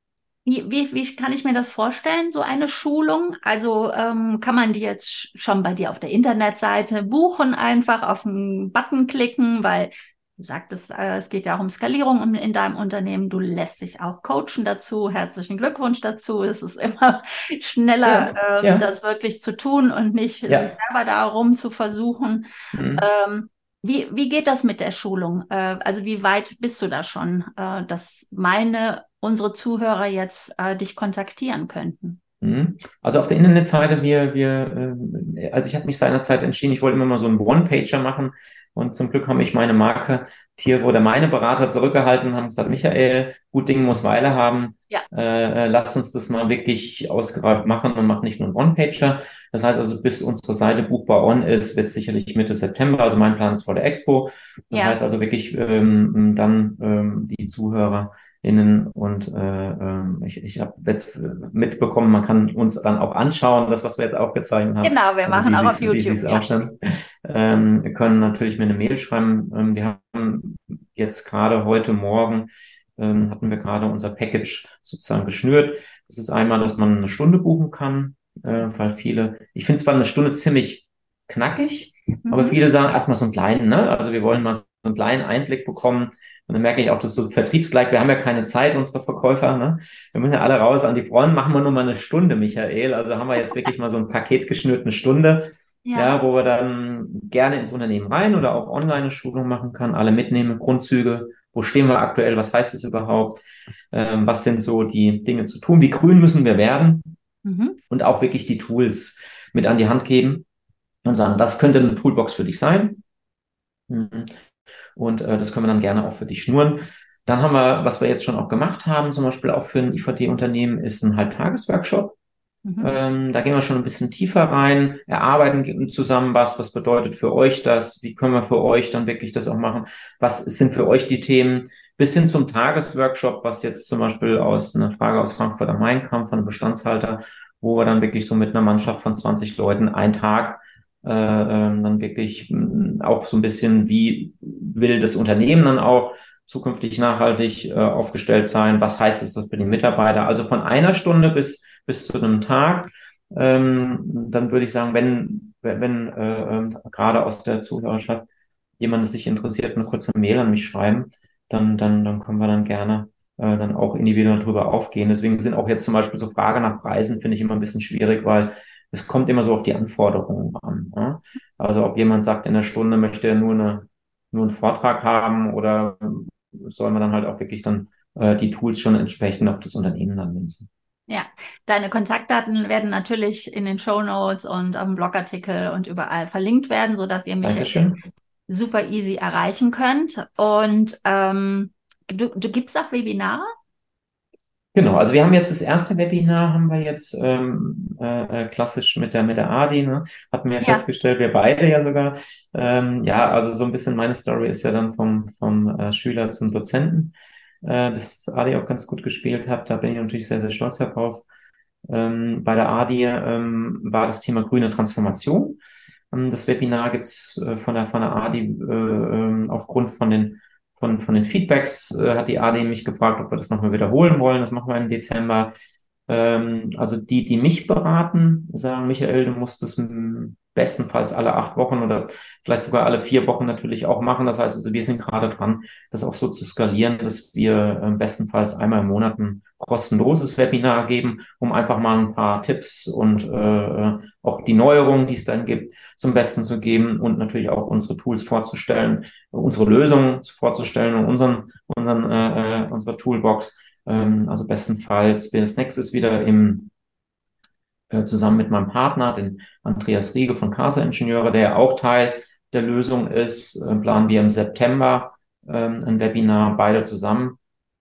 Wie, 0.45 0.63
wie, 0.71 0.93
wie 0.93 1.15
kann 1.17 1.33
ich 1.33 1.43
mir 1.43 1.53
das 1.53 1.69
vorstellen, 1.69 2.31
so 2.31 2.39
eine 2.39 2.69
Schulung? 2.69 3.35
Also 3.41 3.91
ähm, 3.91 4.39
kann 4.39 4.55
man 4.55 4.71
die 4.71 4.79
jetzt 4.79 5.37
schon 5.37 5.61
bei 5.61 5.73
dir 5.73 5.89
auf 5.89 5.99
der 5.99 6.09
Internetseite 6.09 7.03
buchen, 7.03 7.53
einfach 7.53 8.01
auf 8.01 8.25
einen 8.25 8.71
Button 8.71 9.07
klicken, 9.07 9.61
weil 9.63 9.91
du 10.37 10.43
sagtest, 10.43 10.91
äh, 10.91 11.17
es 11.17 11.29
geht 11.29 11.45
ja 11.45 11.55
auch 11.55 11.59
um 11.59 11.69
Skalierung 11.69 12.35
in 12.35 12.53
deinem 12.53 12.77
Unternehmen. 12.77 13.29
Du 13.29 13.39
lässt 13.39 13.81
dich 13.81 14.01
auch 14.01 14.21
coachen 14.21 14.65
dazu. 14.65 15.09
Herzlichen 15.09 15.57
Glückwunsch 15.57 15.99
dazu. 16.01 16.43
Es 16.43 16.61
ist 16.61 16.77
immer 16.77 17.23
schneller, 17.59 18.33
ja, 18.35 18.59
ähm, 18.59 18.65
ja. 18.65 18.77
das 18.77 19.03
wirklich 19.03 19.41
zu 19.41 19.57
tun 19.57 19.91
und 19.91 20.13
nicht 20.13 20.43
ja. 20.43 20.59
sich 20.59 20.77
selber 20.77 21.05
darum 21.05 21.55
zu 21.55 21.71
versuchen. 21.71 22.45
Mhm. 22.73 22.99
Ähm, 23.01 23.49
wie, 23.81 24.07
wie 24.11 24.29
geht 24.29 24.47
das 24.47 24.63
mit 24.63 24.79
der 24.79 24.91
Schulung? 24.91 25.43
Äh, 25.49 25.77
also 25.83 26.05
wie 26.05 26.21
weit 26.21 26.57
bist 26.59 26.81
du 26.81 26.87
da 26.87 27.03
schon, 27.03 27.43
äh, 27.55 27.83
dass 27.85 28.27
meine 28.31 29.05
unsere 29.19 29.53
Zuhörer 29.53 30.05
jetzt 30.05 30.53
äh, 30.59 30.75
dich 30.75 30.95
kontaktieren 30.95 31.67
könnten? 31.67 32.21
Mhm. 32.41 32.77
Also 33.01 33.19
auf 33.19 33.27
der 33.27 33.37
Internetseite, 33.37 34.03
wir, 34.03 34.35
wir, 34.35 34.95
äh, 35.35 35.51
also 35.51 35.67
ich 35.67 35.73
habe 35.73 35.85
mich 35.87 35.97
seinerzeit 35.97 36.43
entschieden, 36.43 36.73
ich 36.73 36.83
wollte 36.83 36.95
immer 36.95 37.05
mal 37.05 37.17
so 37.17 37.25
einen 37.25 37.39
One-Pager 37.39 37.99
machen 37.99 38.33
und 38.77 38.95
zum 38.95 39.09
Glück 39.09 39.27
haben 39.27 39.37
mich 39.37 39.53
meine 39.53 39.73
Marke 39.73 40.27
Tiere 40.55 40.83
oder 40.83 40.99
meine 40.99 41.27
Berater 41.27 41.69
zurückgehalten 41.69 42.29
und 42.29 42.35
haben 42.35 42.47
gesagt, 42.47 42.69
Michael, 42.69 43.33
gut 43.51 43.69
Ding 43.69 43.83
muss 43.83 44.03
Weile 44.03 44.31
haben. 44.31 44.75
Ja. 44.87 45.01
Äh, 45.15 45.65
äh, 45.65 45.67
lass 45.67 45.95
uns 45.95 46.11
das 46.11 46.29
mal 46.29 46.49
wirklich 46.49 47.09
ausgereift 47.11 47.65
machen 47.65 47.93
und 47.93 48.07
mach 48.07 48.21
nicht 48.21 48.39
nur 48.39 48.47
einen 48.47 48.55
One-Pager. 48.55 49.21
Das 49.51 49.63
heißt 49.63 49.77
also, 49.77 50.01
bis 50.01 50.21
unsere 50.21 50.55
Seite 50.55 50.83
buchbar 50.83 51.23
on 51.23 51.43
ist, 51.43 51.75
wird 51.75 51.89
sicherlich 51.89 52.35
Mitte 52.35 52.55
September. 52.55 53.03
Also 53.03 53.17
mein 53.17 53.35
Plan 53.35 53.53
ist 53.53 53.63
vor 53.63 53.75
der 53.75 53.85
Expo. 53.85 54.29
Das 54.69 54.79
ja. 54.79 54.85
heißt 54.85 55.03
also 55.03 55.19
wirklich 55.19 55.55
ähm, 55.55 56.33
dann 56.35 56.77
ähm, 56.81 57.27
die 57.27 57.47
Zuhörer 57.47 58.13
innen 58.47 58.87
und 58.87 59.27
äh, 59.27 59.69
ähm, 59.69 60.23
ich, 60.25 60.43
ich 60.43 60.59
habe 60.59 60.73
jetzt 60.85 61.19
mitbekommen, 61.51 62.11
man 62.11 62.23
kann 62.23 62.49
uns 62.51 62.81
dann 62.81 62.97
auch 62.97 63.13
anschauen, 63.13 63.69
das, 63.69 63.83
was 63.83 63.97
wir 63.97 64.05
jetzt 64.05 64.15
auch 64.15 64.33
gezeigt 64.33 64.75
haben. 64.75 64.87
Genau, 64.87 65.15
wir 65.15 65.25
also 65.25 65.29
machen 65.29 65.55
auch 65.55 65.71
auf 65.71 65.81
YouTube. 65.81 66.17
Ja. 66.17 66.41
Schon. 66.41 66.79
Ähm, 67.27 67.83
wir 67.83 67.93
können 67.93 68.19
natürlich 68.19 68.57
mir 68.57 68.63
eine 68.63 68.73
Mail 68.73 68.97
schreiben. 68.97 69.51
Ähm, 69.55 69.75
wir 69.75 69.99
haben 70.13 70.55
jetzt 70.95 71.25
gerade 71.25 71.65
heute 71.65 71.93
Morgen 71.93 72.47
ähm, 72.97 73.29
hatten 73.29 73.49
wir 73.49 73.57
gerade 73.57 73.85
unser 73.85 74.09
Package 74.09 74.67
sozusagen 74.81 75.25
geschnürt. 75.25 75.77
Das 76.07 76.17
ist 76.17 76.29
einmal, 76.29 76.59
dass 76.59 76.77
man 76.77 76.97
eine 76.97 77.07
Stunde 77.07 77.37
buchen 77.37 77.71
kann, 77.71 78.15
äh, 78.43 78.67
weil 78.77 78.91
viele, 78.91 79.39
ich 79.53 79.65
finde 79.65 79.81
zwar 79.81 79.93
eine 79.93 80.05
Stunde 80.05 80.31
ziemlich 80.33 80.87
knackig, 81.27 81.93
mhm. 82.05 82.33
aber 82.33 82.45
viele 82.45 82.69
sagen 82.69 82.93
erstmal 82.93 83.17
so 83.17 83.25
einen 83.25 83.33
kleinen, 83.33 83.69
ne? 83.69 83.89
Also 83.97 84.11
wir 84.11 84.23
wollen 84.23 84.43
mal 84.43 84.55
so 84.55 84.63
einen 84.83 84.95
kleinen 84.95 85.23
Einblick 85.23 85.65
bekommen, 85.65 86.11
und 86.47 86.53
dann 86.53 86.61
merke 86.61 86.81
ich 86.81 86.89
auch, 86.89 86.99
dass 86.99 87.13
so 87.13 87.29
Vertriebslike, 87.29 87.91
wir 87.91 87.99
haben 87.99 88.09
ja 88.09 88.15
keine 88.15 88.45
Zeit, 88.45 88.75
unsere 88.77 89.01
Verkäufer, 89.03 89.57
ne? 89.57 89.79
Wir 90.13 90.21
müssen 90.21 90.35
ja 90.35 90.41
alle 90.41 90.55
raus 90.55 90.85
an 90.85 90.95
die 90.95 91.03
Front, 91.03 91.35
machen 91.35 91.53
wir 91.53 91.59
nur 91.59 91.71
mal 91.71 91.81
eine 91.81 91.95
Stunde, 91.95 92.37
Michael. 92.37 92.93
Also 92.93 93.17
haben 93.17 93.27
wir 93.27 93.37
jetzt 93.37 93.55
wirklich 93.55 93.77
mal 93.77 93.89
so 93.89 93.97
ein 93.97 94.07
Paket 94.07 94.47
geschnürt, 94.47 94.83
eine 94.83 94.93
Stunde, 94.93 95.51
ja. 95.83 95.99
ja. 95.99 96.23
wo 96.23 96.33
wir 96.33 96.43
dann 96.43 97.07
gerne 97.29 97.59
ins 97.59 97.73
Unternehmen 97.73 98.07
rein 98.07 98.33
oder 98.33 98.55
auch 98.55 98.69
online 98.69 98.93
eine 98.93 99.11
Schulung 99.11 99.49
machen 99.49 99.73
kann, 99.73 99.93
alle 99.93 100.13
mitnehmen, 100.13 100.57
Grundzüge, 100.57 101.27
wo 101.51 101.63
stehen 101.63 101.87
wir 101.87 101.99
aktuell, 101.99 102.37
was 102.37 102.53
heißt 102.53 102.73
es 102.73 102.85
überhaupt, 102.85 103.41
ähm, 103.91 104.25
was 104.25 104.45
sind 104.45 104.61
so 104.61 104.83
die 104.83 105.17
Dinge 105.17 105.47
zu 105.47 105.59
tun, 105.59 105.81
wie 105.81 105.89
grün 105.89 106.19
müssen 106.19 106.45
wir 106.45 106.57
werden 106.57 107.03
mhm. 107.43 107.77
und 107.89 108.03
auch 108.03 108.21
wirklich 108.21 108.45
die 108.45 108.57
Tools 108.57 109.19
mit 109.51 109.65
an 109.65 109.77
die 109.77 109.89
Hand 109.89 110.05
geben 110.05 110.45
und 111.03 111.15
sagen, 111.15 111.37
das 111.37 111.59
könnte 111.59 111.79
eine 111.79 111.95
Toolbox 111.95 112.35
für 112.35 112.45
dich 112.45 112.57
sein. 112.57 113.03
Mhm. 113.89 114.27
Und 114.95 115.21
äh, 115.21 115.37
das 115.37 115.51
können 115.51 115.65
wir 115.65 115.73
dann 115.73 115.81
gerne 115.81 116.07
auch 116.07 116.13
für 116.13 116.25
dich 116.25 116.43
schnurren. 116.43 116.79
Dann 117.25 117.41
haben 117.41 117.53
wir, 117.53 117.83
was 117.83 117.99
wir 117.99 118.07
jetzt 118.07 118.23
schon 118.23 118.35
auch 118.35 118.47
gemacht 118.47 118.85
haben, 118.85 119.11
zum 119.11 119.25
Beispiel 119.25 119.51
auch 119.51 119.65
für 119.65 119.79
ein 119.79 119.93
IVD-Unternehmen, 119.93 120.83
ist 120.83 121.03
ein 121.03 121.17
Halbtagesworkshop. 121.17 122.17
Mhm. 122.63 122.83
Ähm, 122.85 123.33
da 123.33 123.41
gehen 123.41 123.53
wir 123.53 123.61
schon 123.61 123.77
ein 123.77 123.83
bisschen 123.83 124.11
tiefer 124.11 124.43
rein, 124.43 124.99
erarbeiten 125.07 125.89
zusammen 125.89 126.33
was, 126.33 126.57
was 126.57 126.71
bedeutet 126.71 127.15
für 127.15 127.33
euch 127.33 127.63
das, 127.63 128.01
wie 128.01 128.15
können 128.15 128.33
wir 128.33 128.43
für 128.43 128.61
euch 128.61 128.91
dann 128.91 129.07
wirklich 129.07 129.31
das 129.31 129.47
auch 129.47 129.57
machen, 129.57 129.85
was 130.19 130.43
sind 130.45 130.73
für 130.73 130.87
euch 130.87 131.07
die 131.07 131.21
Themen, 131.21 131.69
bis 131.97 132.13
hin 132.13 132.29
zum 132.29 132.47
Tagesworkshop, 132.47 133.43
was 133.43 133.63
jetzt 133.63 133.87
zum 133.87 133.99
Beispiel 133.99 134.37
aus 134.37 134.75
einer 134.75 134.91
Frage 134.91 135.19
aus 135.19 135.33
Frankfurt 135.33 135.69
am 135.69 135.79
Main 135.79 136.03
kam 136.03 136.27
von 136.27 136.39
einem 136.39 136.45
Bestandshalter, 136.45 137.21
wo 137.59 137.77
wir 137.77 137.85
dann 137.85 138.01
wirklich 138.01 138.27
so 138.27 138.35
mit 138.35 138.49
einer 138.49 138.61
Mannschaft 138.61 139.01
von 139.01 139.15
20 139.15 139.57
Leuten 139.57 139.89
einen 139.89 140.13
Tag 140.13 140.59
äh, 141.05 141.09
ähm, 141.11 141.83
dann 141.83 141.99
wirklich 141.99 142.49
mh, 142.49 143.05
auch 143.05 143.25
so 143.25 143.37
ein 143.37 143.41
bisschen, 143.41 143.87
wie 143.87 144.33
will 144.41 144.99
das 144.99 145.15
Unternehmen 145.15 145.65
dann 145.65 145.79
auch 145.79 146.13
zukünftig 146.45 146.97
nachhaltig 146.99 147.65
äh, 147.65 147.73
aufgestellt 147.73 148.47
sein? 148.47 148.81
Was 148.81 148.99
heißt 148.99 149.23
es 149.23 149.33
für 149.49 149.57
die 149.57 149.65
Mitarbeiter? 149.65 150.27
Also 150.27 150.45
von 150.45 150.61
einer 150.61 150.93
Stunde 150.93 151.29
bis, 151.31 151.63
bis 151.85 152.07
zu 152.07 152.21
einem 152.21 152.41
Tag. 152.41 152.89
Ähm, 153.35 153.99
dann 154.29 154.51
würde 154.51 154.65
ich 154.65 154.71
sagen, 154.71 154.93
wenn, 154.93 155.53
wenn 155.61 156.07
äh, 156.13 156.59
äh, 156.59 156.69
gerade 156.91 157.25
aus 157.25 157.43
der 157.43 157.63
Zuhörerschaft 157.63 158.25
jemand 158.79 159.07
sich 159.07 159.27
interessiert, 159.27 159.75
eine 159.75 159.85
kurze 159.85 160.11
Mail 160.17 160.39
an 160.39 160.51
mich 160.51 160.65
schreiben, 160.65 161.05
dann, 161.49 161.77
dann, 161.77 162.03
dann 162.05 162.19
können 162.19 162.39
wir 162.39 162.47
dann 162.47 162.63
gerne 162.65 163.09
äh, 163.37 163.57
dann 163.57 163.75
auch 163.75 163.95
individuell 163.95 164.39
drüber 164.39 164.67
aufgehen. 164.73 165.09
Deswegen 165.09 165.39
sind 165.39 165.53
auch 165.55 165.67
jetzt 165.69 165.85
zum 165.85 165.93
Beispiel 165.93 166.19
so 166.19 166.29
Frage 166.31 166.59
nach 166.61 166.79
Preisen, 166.79 167.21
finde 167.21 167.35
ich 167.35 167.41
immer 167.41 167.53
ein 167.53 167.59
bisschen 167.59 167.81
schwierig, 167.81 168.23
weil 168.25 168.51
es 168.91 169.07
kommt 169.07 169.29
immer 169.29 169.43
so 169.43 169.53
auf 169.53 169.63
die 169.63 169.75
Anforderungen 169.75 170.55
an. 170.61 170.91
Ja? 170.95 171.21
Also 171.57 171.85
ob 171.85 171.97
jemand 171.97 172.23
sagt, 172.23 172.45
in 172.45 172.55
einer 172.55 172.63
Stunde 172.63 172.97
möchte 172.97 173.27
er 173.27 173.35
nur, 173.35 173.53
eine, 173.53 173.87
nur 174.31 174.43
einen 174.43 174.55
Vortrag 174.55 175.03
haben 175.03 175.53
oder 175.53 175.97
soll 176.67 176.91
man 176.91 177.01
dann 177.01 177.11
halt 177.11 177.25
auch 177.25 177.39
wirklich 177.39 177.61
dann 177.61 177.89
äh, 178.15 178.35
die 178.35 178.51
Tools 178.51 178.79
schon 178.79 178.95
entsprechend 178.95 179.49
auf 179.49 179.59
das 179.59 179.75
Unternehmen 179.75 180.17
dann 180.17 180.33
münzen. 180.33 180.69
Ja, 181.09 181.25
deine 181.65 181.89
Kontaktdaten 181.89 182.67
werden 182.67 182.89
natürlich 182.89 183.53
in 183.53 183.63
den 183.63 183.77
Show 183.77 184.01
Notes 184.01 184.45
und 184.45 184.75
am 184.75 184.95
Blogartikel 184.95 185.71
und 185.71 185.87
überall 185.87 186.27
verlinkt 186.27 186.69
werden, 186.69 186.97
sodass 186.97 187.27
ihr 187.27 187.37
mich 187.37 187.79
super 188.47 188.87
easy 188.87 189.15
erreichen 189.15 189.71
könnt. 189.71 190.27
Und 190.35 190.99
ähm, 191.05 191.71
du, 192.07 192.29
du 192.35 192.49
gibst 192.49 192.77
auch 192.77 192.91
Webinare? 192.91 193.45
Genau, 194.77 194.95
also 194.95 195.11
wir 195.11 195.25
haben 195.25 195.33
jetzt 195.33 195.49
das 195.49 195.61
erste 195.61 195.97
Webinar, 195.97 196.53
haben 196.53 196.69
wir 196.69 196.79
jetzt 196.79 197.15
ähm, 197.19 197.97
äh, 197.99 198.45
klassisch 198.45 198.95
mit 198.97 199.15
der 199.15 199.23
mit 199.23 199.37
der 199.37 199.49
Adi, 199.49 199.81
ne? 199.81 200.03
Hatten 200.31 200.51
wir 200.51 200.59
ja. 200.59 200.65
festgestellt, 200.65 201.17
wir 201.17 201.33
beide 201.33 201.67
ja 201.67 201.83
sogar. 201.83 202.19
Ähm, 202.53 203.03
ja, 203.03 203.31
also 203.31 203.53
so 203.53 203.63
ein 203.65 203.71
bisschen 203.71 203.95
meine 203.95 204.13
Story 204.13 204.51
ist 204.51 204.61
ja 204.61 204.71
dann 204.71 204.93
vom, 204.93 205.29
vom 205.39 205.79
äh, 205.79 205.91
Schüler 205.91 206.29
zum 206.29 206.51
Dozenten, 206.51 207.13
äh, 207.63 207.91
das 207.91 208.29
Adi 208.29 208.55
auch 208.55 208.67
ganz 208.67 208.85
gut 208.85 209.01
gespielt 209.01 209.47
hat. 209.47 209.67
Da 209.67 209.77
bin 209.77 209.93
ich 209.93 209.97
natürlich 209.97 210.27
sehr, 210.27 210.41
sehr 210.41 210.51
stolz 210.51 210.77
darauf. 210.77 211.23
Ähm, 211.89 212.43
bei 212.43 212.53
der 212.53 212.69
Adi 212.69 213.03
ähm, 213.03 213.79
war 213.81 214.05
das 214.05 214.21
Thema 214.21 214.43
grüne 214.43 214.69
Transformation. 214.69 215.57
Ähm, 216.13 216.29
das 216.29 216.47
Webinar 216.47 216.91
gibt's 216.91 217.41
äh, 217.43 217.57
von 217.57 217.73
der, 217.73 217.87
von 217.87 218.01
der 218.01 218.15
ADI 218.15 218.41
äh, 218.41 218.73
ähm, 218.73 219.49
aufgrund 219.49 219.89
von 219.89 220.11
den, 220.11 220.39
von, 220.79 220.99
von 220.99 221.15
den 221.15 221.25
Feedbacks 221.25 221.91
äh, 221.97 222.15
hat 222.15 222.27
die 222.27 222.39
ADI 222.39 222.63
mich 222.63 222.85
gefragt, 222.85 223.19
ob 223.19 223.31
wir 223.31 223.37
das 223.37 223.49
nochmal 223.49 223.71
wiederholen 223.71 224.19
wollen. 224.19 224.41
Das 224.41 224.51
machen 224.51 224.69
wir 224.69 224.77
im 224.77 224.89
Dezember. 224.89 225.53
Ähm, 226.07 226.71
also 226.77 226.97
die, 226.97 227.25
die 227.25 227.37
mich 227.37 227.67
beraten, 227.67 228.47
sagen, 228.53 228.87
Michael, 228.87 229.25
du 229.25 229.31
musst 229.31 229.61
das 229.61 229.81
bestenfalls 230.53 231.13
alle 231.13 231.35
acht 231.35 231.55
Wochen 231.55 231.83
oder 231.83 232.07
vielleicht 232.43 232.63
sogar 232.63 232.85
alle 232.85 232.99
vier 232.99 233.27
Wochen 233.27 233.45
natürlich 233.45 233.85
auch 233.85 234.01
machen. 234.01 234.25
Das 234.25 234.39
heißt 234.39 234.55
also, 234.55 234.73
wir 234.73 234.83
sind 234.83 234.99
gerade 234.99 235.29
dran, 235.29 235.63
das 235.91 236.03
auch 236.03 236.15
so 236.15 236.29
zu 236.29 236.45
skalieren, 236.45 236.97
dass 236.99 237.35
wir 237.35 237.81
äh, 237.83 237.91
bestenfalls 237.91 238.55
einmal 238.55 238.79
im 238.81 238.87
Monat 238.87 239.19
ein 239.19 239.43
kostenloses 239.57 240.37
Webinar 240.37 240.87
geben, 240.87 241.21
um 241.39 241.51
einfach 241.51 241.79
mal 241.79 241.99
ein 241.99 242.13
paar 242.13 242.41
Tipps 242.41 242.87
und 242.87 243.23
äh, 243.23 243.97
auch 244.21 244.41
die 244.45 244.53
Neuerungen, 244.53 245.07
die 245.07 245.15
es 245.15 245.25
dann 245.25 245.45
gibt, 245.45 245.75
zum 245.97 246.13
Besten 246.13 246.43
zu 246.43 246.59
geben 246.59 246.99
und 246.99 247.17
natürlich 247.17 247.49
auch 247.49 247.67
unsere 247.67 247.97
Tools 247.97 248.23
vorzustellen, 248.23 249.05
unsere 249.31 249.65
Lösungen 249.65 250.21
vorzustellen 250.25 250.95
und 250.95 251.05
unseren, 251.05 251.51
unseren, 251.67 252.11
äh, 252.11 252.65
äh 252.65 252.71
unsere 252.71 252.97
Toolbox. 252.97 253.59
Ähm, 253.87 254.23
also 254.27 254.47
bestenfalls, 254.47 255.33
wir 255.33 255.41
das 255.41 255.57
nächstes 255.57 255.93
wieder 255.93 256.21
im 256.21 256.69
äh, 257.89 258.03
zusammen 258.05 258.37
mit 258.37 258.49
meinem 258.49 258.67
Partner, 258.67 259.13
den 259.13 259.41
Andreas 259.63 260.13
Riege 260.13 260.35
von 260.35 260.51
Casa 260.51 260.81
Ingenieure, 260.81 261.31
der 261.31 261.41
ja 261.41 261.55
auch 261.55 261.79
Teil 261.79 262.13
der 262.53 262.61
Lösung 262.61 263.07
ist, 263.07 263.55
äh, 263.61 263.75
planen 263.75 264.09
wir 264.09 264.21
im 264.21 264.29
September 264.29 265.13
ähm, 265.47 265.79
ein 265.85 265.99
Webinar 265.99 266.57
beide 266.57 266.83
zusammen. 266.83 267.37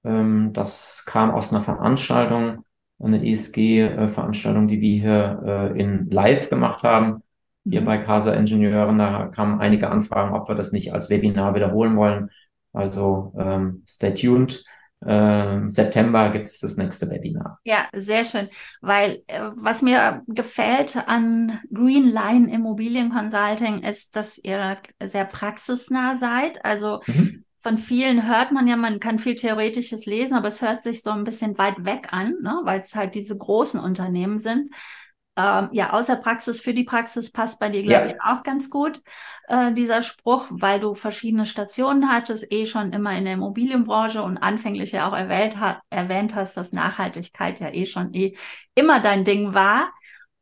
Ähm, 0.07 0.52
das 0.52 1.04
kam 1.07 1.30
aus 1.30 1.52
einer 1.52 1.62
Veranstaltung, 1.62 2.64
eine 2.98 3.26
ESG-Veranstaltung, 3.26 4.68
die 4.68 4.80
wir 4.80 5.00
hier 5.00 5.42
äh, 5.74 5.80
in 5.80 6.09
Live 6.11 6.48
gemacht 6.48 6.82
haben, 6.82 7.22
hier 7.64 7.82
mhm. 7.82 7.86
bei 7.86 7.98
Casa 7.98 8.32
Ingenieuren. 8.32 8.98
Da 8.98 9.26
kamen 9.26 9.61
einige 9.61 9.90
Anfragen, 9.90 10.34
ob 10.34 10.48
wir 10.48 10.54
das 10.54 10.72
nicht 10.72 10.94
als 10.94 11.11
Webinar 11.11 11.54
wiederholen 11.54 11.96
wollen. 11.96 12.30
Also 12.72 13.34
ähm, 13.38 13.82
stay 13.86 14.14
tuned 14.14 14.64
äh, 15.04 15.68
September 15.68 16.30
gibt 16.30 16.48
es 16.48 16.61
das 16.61 16.76
nächste 16.76 17.11
Webinar. 17.11 17.59
Ja, 17.64 17.86
sehr 17.92 18.24
schön, 18.24 18.48
weil 18.80 19.22
äh, 19.26 19.50
was 19.54 19.82
mir 19.82 20.22
gefällt 20.26 20.96
an 21.07 21.61
Green 21.72 22.11
Line 22.11 22.52
Immobilien 22.52 23.11
Consulting 23.11 23.82
ist, 23.82 24.16
dass 24.16 24.38
ihr 24.38 24.78
sehr 25.02 25.26
praxisnah 25.26 26.16
seid. 26.16 26.64
Also 26.64 27.02
mhm. 27.07 27.44
Von 27.66 27.78
vielen 27.78 28.28
hört 28.28 28.52
man 28.52 28.68
ja, 28.68 28.76
man 28.76 29.00
kann 29.00 29.18
viel 29.18 29.34
Theoretisches 29.34 30.06
lesen, 30.06 30.34
aber 30.34 30.46
es 30.46 30.62
hört 30.62 30.82
sich 30.82 31.02
so 31.02 31.10
ein 31.10 31.24
bisschen 31.24 31.58
weit 31.58 31.84
weg 31.84 32.12
an, 32.12 32.36
ne? 32.40 32.60
weil 32.62 32.78
es 32.78 32.94
halt 32.94 33.16
diese 33.16 33.36
großen 33.36 33.80
Unternehmen 33.80 34.38
sind. 34.38 34.72
Ähm, 35.36 35.70
ja, 35.72 35.92
außer 35.92 36.14
Praxis 36.14 36.60
für 36.60 36.72
die 36.74 36.84
Praxis 36.84 37.32
passt 37.32 37.58
bei 37.58 37.68
dir, 37.68 37.82
glaube 37.82 38.06
ja. 38.06 38.14
ich, 38.14 38.22
auch 38.22 38.44
ganz 38.44 38.70
gut, 38.70 39.02
äh, 39.48 39.72
dieser 39.72 40.02
Spruch, 40.02 40.46
weil 40.48 40.78
du 40.78 40.94
verschiedene 40.94 41.44
Stationen 41.44 42.08
hattest, 42.08 42.52
eh 42.52 42.66
schon 42.66 42.92
immer 42.92 43.18
in 43.18 43.24
der 43.24 43.34
Immobilienbranche 43.34 44.22
und 44.22 44.38
anfänglich 44.38 44.92
ja 44.92 45.08
auch 45.08 45.16
erwähnt, 45.16 45.58
hat, 45.58 45.80
erwähnt 45.90 46.36
hast, 46.36 46.56
dass 46.56 46.70
Nachhaltigkeit 46.70 47.58
ja 47.58 47.74
eh 47.74 47.84
schon 47.84 48.14
eh 48.14 48.36
immer 48.76 49.00
dein 49.00 49.24
Ding 49.24 49.54
war. 49.54 49.92